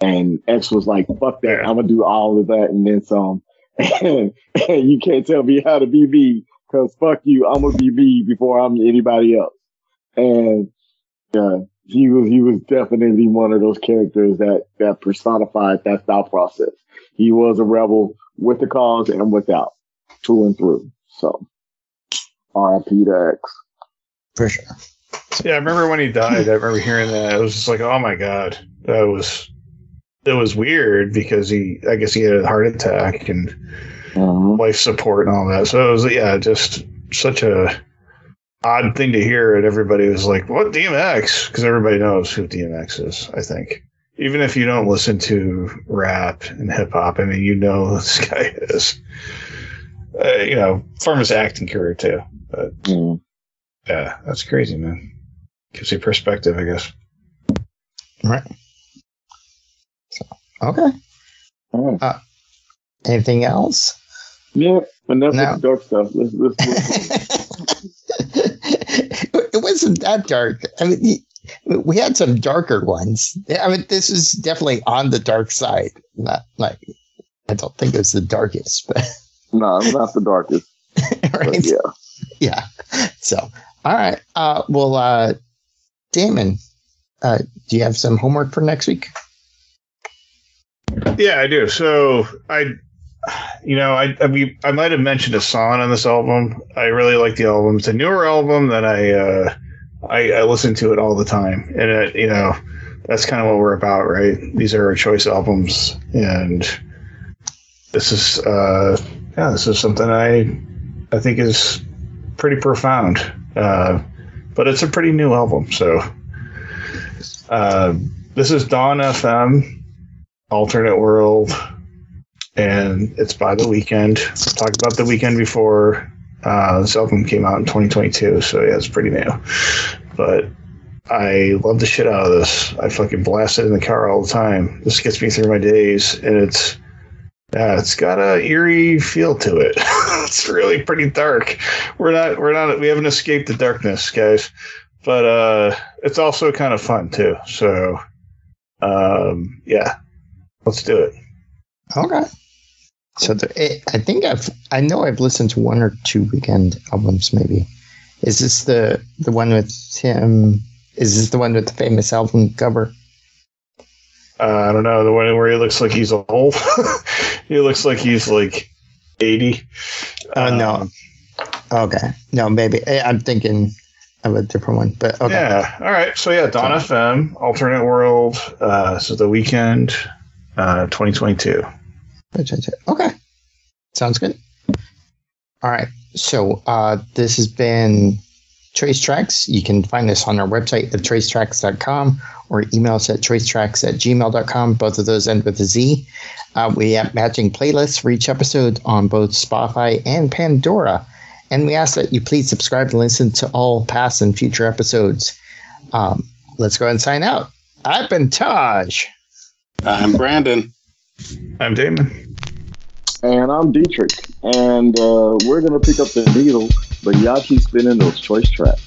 And 0.00 0.40
X 0.46 0.70
was 0.70 0.86
like, 0.86 1.06
fuck 1.18 1.40
that. 1.42 1.60
I'm 1.64 1.76
going 1.76 1.88
to 1.88 1.94
do 1.94 2.04
all 2.04 2.38
of 2.38 2.48
that 2.48 2.68
and 2.70 2.86
then 2.86 3.02
some. 3.02 3.42
And, 4.00 4.32
and 4.68 4.90
you 4.90 4.98
can't 4.98 5.24
tell 5.24 5.44
me 5.44 5.62
how 5.64 5.78
to 5.78 5.86
be 5.86 6.04
me 6.04 6.44
because 6.68 6.96
fuck 6.98 7.20
you. 7.22 7.46
I'm 7.46 7.62
going 7.62 7.76
to 7.76 7.78
be 7.78 7.90
me 7.90 8.24
before 8.26 8.58
I'm 8.58 8.76
anybody 8.76 9.38
else. 9.38 9.54
And 10.16 10.72
yeah, 11.32 11.58
he 11.88 12.08
was 12.10 12.28
he 12.28 12.40
was 12.40 12.60
definitely 12.68 13.26
one 13.26 13.52
of 13.52 13.60
those 13.60 13.78
characters 13.78 14.38
that 14.38 14.66
that 14.78 15.00
personified 15.00 15.82
that 15.84 16.04
thought 16.06 16.30
process. 16.30 16.70
He 17.14 17.32
was 17.32 17.58
a 17.58 17.64
rebel 17.64 18.14
with 18.36 18.60
the 18.60 18.66
cause 18.68 19.08
and 19.08 19.32
without, 19.32 19.72
through 20.24 20.46
and 20.46 20.56
through. 20.56 20.92
So, 21.08 21.44
R.I.P. 22.54 23.04
to 23.06 23.32
X. 23.32 23.40
for 24.36 24.48
sure. 24.48 24.64
Yeah, 25.44 25.52
I 25.52 25.56
remember 25.56 25.88
when 25.88 25.98
he 25.98 26.12
died. 26.12 26.48
I 26.48 26.52
remember 26.52 26.78
hearing 26.78 27.10
that. 27.10 27.32
It 27.34 27.40
was 27.40 27.54
just 27.54 27.66
like, 27.68 27.80
oh 27.80 27.98
my 27.98 28.14
god, 28.14 28.56
that 28.82 29.02
was 29.02 29.50
it 30.24 30.32
was 30.34 30.54
weird 30.54 31.12
because 31.14 31.48
he, 31.48 31.80
I 31.88 31.96
guess 31.96 32.12
he 32.12 32.20
had 32.20 32.36
a 32.36 32.46
heart 32.46 32.66
attack 32.66 33.28
and 33.28 33.48
Mhm. 34.12 34.58
life 34.58 34.76
support 34.76 35.26
and 35.26 35.34
all 35.36 35.48
that. 35.48 35.66
So 35.68 35.88
it 35.88 35.92
was, 35.92 36.04
yeah, 36.12 36.36
just 36.38 36.84
such 37.12 37.42
a 37.42 37.80
odd 38.64 38.96
thing 38.96 39.12
to 39.12 39.22
hear. 39.22 39.56
And 39.56 39.64
everybody 39.64 40.08
was 40.08 40.26
like, 40.26 40.48
"What 40.48 40.72
DMX?" 40.72 41.48
Because 41.48 41.64
everybody 41.64 41.98
knows 41.98 42.32
who 42.32 42.46
DMX 42.48 43.04
is. 43.06 43.30
I 43.34 43.42
think, 43.42 43.82
even 44.16 44.40
if 44.40 44.56
you 44.56 44.66
don't 44.66 44.88
listen 44.88 45.18
to 45.20 45.70
rap 45.86 46.44
and 46.50 46.70
hip 46.72 46.92
hop, 46.92 47.18
I 47.18 47.24
mean, 47.24 47.42
you 47.42 47.54
know 47.54 47.86
who 47.86 47.94
this 47.96 48.18
guy 48.28 48.54
is. 48.70 49.00
Uh, 50.18 50.42
you 50.42 50.54
know, 50.56 50.84
from 51.00 51.18
his 51.18 51.30
acting 51.30 51.68
career 51.68 51.94
too. 51.94 52.20
But 52.50 52.74
Mhm. 52.82 53.20
yeah, 53.86 54.18
that's 54.26 54.42
crazy, 54.42 54.76
man. 54.76 55.12
Gives 55.74 55.92
you 55.92 55.98
perspective, 55.98 56.56
I 56.58 56.64
guess. 56.64 56.92
Right. 58.24 58.42
So, 60.10 60.24
okay. 60.62 60.90
All 61.72 61.96
right. 62.00 62.16
Anything 63.06 63.44
else? 63.44 63.97
Yeah, 64.58 64.80
enough 65.08 65.34
No. 65.34 65.52
with 65.52 65.60
the 65.62 65.68
dark 65.68 65.82
stuff. 65.82 66.08
Let's, 66.14 66.34
let's, 66.34 66.58
let's 68.34 68.48
it 69.54 69.62
wasn't 69.62 70.00
that 70.00 70.26
dark. 70.26 70.62
I 70.80 70.84
mean, 70.84 71.18
we 71.84 71.96
had 71.96 72.16
some 72.16 72.36
darker 72.40 72.84
ones. 72.84 73.36
I 73.60 73.68
mean, 73.68 73.84
this 73.88 74.10
is 74.10 74.32
definitely 74.32 74.82
on 74.86 75.10
the 75.10 75.18
dark 75.18 75.50
side. 75.50 75.90
Not 76.16 76.40
like 76.56 76.78
I 77.48 77.54
don't 77.54 77.76
think 77.76 77.94
it 77.94 77.98
was 77.98 78.12
the 78.12 78.20
darkest, 78.20 78.86
but 78.88 79.02
no, 79.52 79.78
it's 79.78 79.92
not 79.92 80.12
the 80.14 80.20
darkest. 80.20 80.66
But 81.22 81.40
right? 81.46 81.64
yeah. 81.64 81.92
Yeah. 82.40 82.62
So, 83.20 83.36
all 83.84 83.94
right. 83.94 84.20
Uh, 84.34 84.62
well, 84.68 84.96
uh, 84.96 85.34
Damon, 86.10 86.58
uh, 87.22 87.38
do 87.68 87.76
you 87.76 87.82
have 87.84 87.96
some 87.96 88.16
homework 88.16 88.52
for 88.52 88.60
next 88.60 88.88
week? 88.88 89.06
Yeah, 91.16 91.40
I 91.40 91.46
do. 91.46 91.68
So 91.68 92.26
I, 92.50 92.72
you 93.64 93.76
know, 93.76 93.92
I 93.92 94.16
I, 94.20 94.26
we, 94.26 94.58
I 94.64 94.72
might 94.72 94.90
have 94.90 95.00
mentioned 95.00 95.34
a 95.34 95.40
song 95.40 95.80
on 95.80 95.90
this 95.90 96.06
album. 96.06 96.60
I 96.76 96.84
really 96.84 97.16
like 97.16 97.36
the 97.36 97.44
album. 97.44 97.78
It's 97.78 97.88
a 97.88 97.92
newer 97.92 98.26
album 98.26 98.68
that 98.68 98.84
I 98.84 99.12
uh, 99.12 99.54
I, 100.08 100.32
I 100.32 100.42
listen 100.44 100.74
to 100.76 100.92
it 100.92 100.98
all 100.98 101.14
the 101.14 101.24
time, 101.24 101.72
and 101.78 101.90
it, 101.90 102.16
you 102.16 102.26
know, 102.26 102.54
that's 103.06 103.26
kind 103.26 103.42
of 103.42 103.48
what 103.48 103.58
we're 103.58 103.74
about, 103.74 104.02
right? 104.02 104.38
These 104.54 104.74
are 104.74 104.86
our 104.86 104.94
choice 104.94 105.26
albums, 105.26 105.96
and 106.12 106.62
this 107.92 108.12
is 108.12 108.38
uh, 108.46 109.00
yeah, 109.36 109.50
this 109.50 109.66
is 109.66 109.78
something 109.78 110.08
I 110.08 110.60
I 111.12 111.18
think 111.18 111.38
is 111.38 111.80
pretty 112.36 112.60
profound. 112.60 113.18
Uh, 113.56 114.02
but 114.54 114.68
it's 114.68 114.82
a 114.82 114.88
pretty 114.88 115.12
new 115.12 115.34
album, 115.34 115.70
so 115.72 116.00
uh, 117.48 117.94
this 118.34 118.50
is 118.50 118.64
Dawn 118.64 118.98
FM, 118.98 119.82
Alternate 120.50 120.98
World, 120.98 121.50
and 122.58 123.14
it's 123.18 123.32
by 123.32 123.54
The 123.54 123.64
Weeknd. 123.64 124.16
Talked 124.56 124.82
about 124.82 124.96
The 124.96 125.04
Weeknd 125.04 125.38
before. 125.38 126.12
Uh, 126.44 126.80
this 126.80 126.96
album 126.96 127.24
came 127.24 127.44
out 127.44 127.58
in 127.58 127.64
2022, 127.64 128.40
so 128.40 128.62
yeah, 128.62 128.76
it's 128.76 128.88
pretty 128.88 129.10
new. 129.10 129.30
But 130.16 130.46
I 131.10 131.58
love 131.64 131.80
the 131.80 131.86
shit 131.86 132.06
out 132.06 132.26
of 132.26 132.32
this. 132.32 132.74
I 132.78 132.88
fucking 132.88 133.22
blast 133.22 133.58
it 133.58 133.66
in 133.66 133.72
the 133.72 133.80
car 133.80 134.10
all 134.10 134.22
the 134.22 134.28
time. 134.28 134.82
This 134.84 135.00
gets 135.00 135.22
me 135.22 135.30
through 135.30 135.48
my 135.48 135.58
days, 135.58 136.14
and 136.16 136.36
it's 136.36 136.76
yeah, 137.54 137.78
it's 137.78 137.94
got 137.94 138.18
a 138.18 138.44
eerie 138.44 138.98
feel 138.98 139.34
to 139.38 139.56
it. 139.56 139.74
it's 139.78 140.48
really 140.48 140.82
pretty 140.82 141.08
dark. 141.08 141.58
We're 141.96 142.12
not 142.12 142.38
we're 142.38 142.52
not 142.52 142.78
we 142.78 142.88
haven't 142.88 143.06
escaped 143.06 143.48
the 143.48 143.54
darkness, 143.54 144.10
guys. 144.10 144.50
But 145.04 145.24
uh 145.24 145.76
it's 146.02 146.18
also 146.18 146.52
kind 146.52 146.74
of 146.74 146.80
fun 146.82 147.08
too. 147.08 147.36
So 147.46 147.98
um 148.82 149.62
yeah. 149.64 149.96
Let's 150.66 150.82
do 150.82 150.98
it. 150.98 151.14
Okay. 151.96 152.24
So 153.18 153.34
the, 153.34 153.50
it, 153.56 153.82
I 153.92 153.98
think 153.98 154.24
I've 154.24 154.48
I 154.70 154.80
know 154.80 155.04
I've 155.04 155.20
listened 155.20 155.50
to 155.50 155.60
one 155.60 155.82
or 155.82 155.92
two 156.04 156.24
Weeknd 156.26 156.78
albums. 156.92 157.32
Maybe 157.32 157.66
is 158.22 158.38
this 158.38 158.64
the 158.64 159.02
the 159.18 159.32
one 159.32 159.50
with 159.50 159.72
him? 159.96 160.60
Is 160.96 161.16
this 161.16 161.30
the 161.30 161.38
one 161.38 161.54
with 161.54 161.66
the 161.66 161.74
famous 161.74 162.12
album 162.12 162.54
cover? 162.54 162.92
Uh, 164.40 164.68
I 164.68 164.72
don't 164.72 164.84
know 164.84 165.04
the 165.04 165.12
one 165.12 165.34
where 165.36 165.50
he 165.50 165.56
looks 165.56 165.80
like 165.80 165.90
he's 165.90 166.12
old. 166.12 166.54
he 167.48 167.58
looks 167.60 167.84
like 167.84 167.98
he's 167.98 168.28
like 168.28 168.70
eighty. 169.20 169.62
Oh 170.36 170.56
no. 170.56 170.74
Um, 170.74 170.92
Okay. 171.70 172.12
No, 172.32 172.48
maybe 172.48 172.80
Eh, 172.86 173.02
I'm 173.04 173.20
thinking 173.20 173.72
of 174.24 174.34
a 174.34 174.42
different 174.42 174.78
one. 174.78 174.90
But 174.98 175.20
okay. 175.20 175.34
Yeah. 175.34 175.76
All 175.80 175.92
right. 175.92 176.16
So 176.16 176.30
yeah, 176.30 176.46
Dawn 176.46 176.70
FM, 176.72 177.34
Alternate 177.40 177.84
World. 177.84 178.36
Uh, 178.60 178.98
is 179.00 179.08
the 179.08 179.28
Weeknd, 179.28 179.94
uh, 180.56 180.86
2022. 180.86 181.62
Okay. 182.86 183.10
Sounds 183.94 184.18
good. 184.18 184.36
All 185.62 185.70
right. 185.70 185.88
So 186.14 186.62
uh, 186.66 186.98
this 187.14 187.36
has 187.36 187.46
been 187.46 188.18
Choice 188.74 189.00
Trackz. 189.04 189.48
You 189.48 189.62
can 189.62 189.82
find 189.82 190.10
us 190.10 190.26
on 190.28 190.38
our 190.38 190.46
website 190.46 190.94
at 190.94 191.00
choicetrackz.com 191.00 192.20
or 192.48 192.64
email 192.72 192.94
us 192.94 193.10
at 193.10 193.20
choicetrackz 193.20 193.86
at 193.86 193.94
gmail.com. 193.94 194.74
Both 194.74 194.98
of 194.98 195.06
those 195.06 195.26
end 195.26 195.44
with 195.44 195.58
a 195.60 195.64
Z. 195.64 196.06
Uh, 196.54 196.72
we 196.74 196.92
have 196.92 197.14
matching 197.14 197.50
playlists 197.50 198.00
for 198.00 198.10
each 198.10 198.28
episode 198.28 198.80
on 198.84 199.08
both 199.08 199.30
Spotify 199.30 200.02
and 200.06 200.30
Pandora. 200.30 201.04
And 201.50 201.66
we 201.66 201.74
ask 201.74 201.94
that 201.94 202.12
you 202.12 202.20
please 202.20 202.48
subscribe 202.48 202.88
and 202.88 202.98
listen 202.98 203.30
to 203.32 203.48
all 203.50 203.86
past 203.86 204.20
and 204.20 204.36
future 204.36 204.66
episodes. 204.66 205.38
Um, 205.92 206.24
let's 206.58 206.76
go 206.76 206.84
ahead 206.86 206.92
and 206.92 207.00
sign 207.00 207.22
out. 207.22 207.50
I've 207.84 208.10
been 208.10 208.30
Taj. 208.30 209.06
I'm 209.84 210.12
Brandon. 210.12 210.72
I'm 211.60 211.74
Damon. 211.74 212.36
And 213.22 213.50
I'm 213.50 213.72
Deitrek. 213.72 214.14
And 214.42 214.98
uh, 214.98 215.36
we're 215.48 215.60
going 215.60 215.72
to 215.72 215.80
pick 215.80 215.98
up 215.98 216.08
the 216.12 216.24
needle, 216.36 216.68
but 217.02 217.16
keep 217.40 217.60
spinning 217.60 217.98
those 217.98 218.20
choice 218.20 218.48
tracks. 218.48 218.84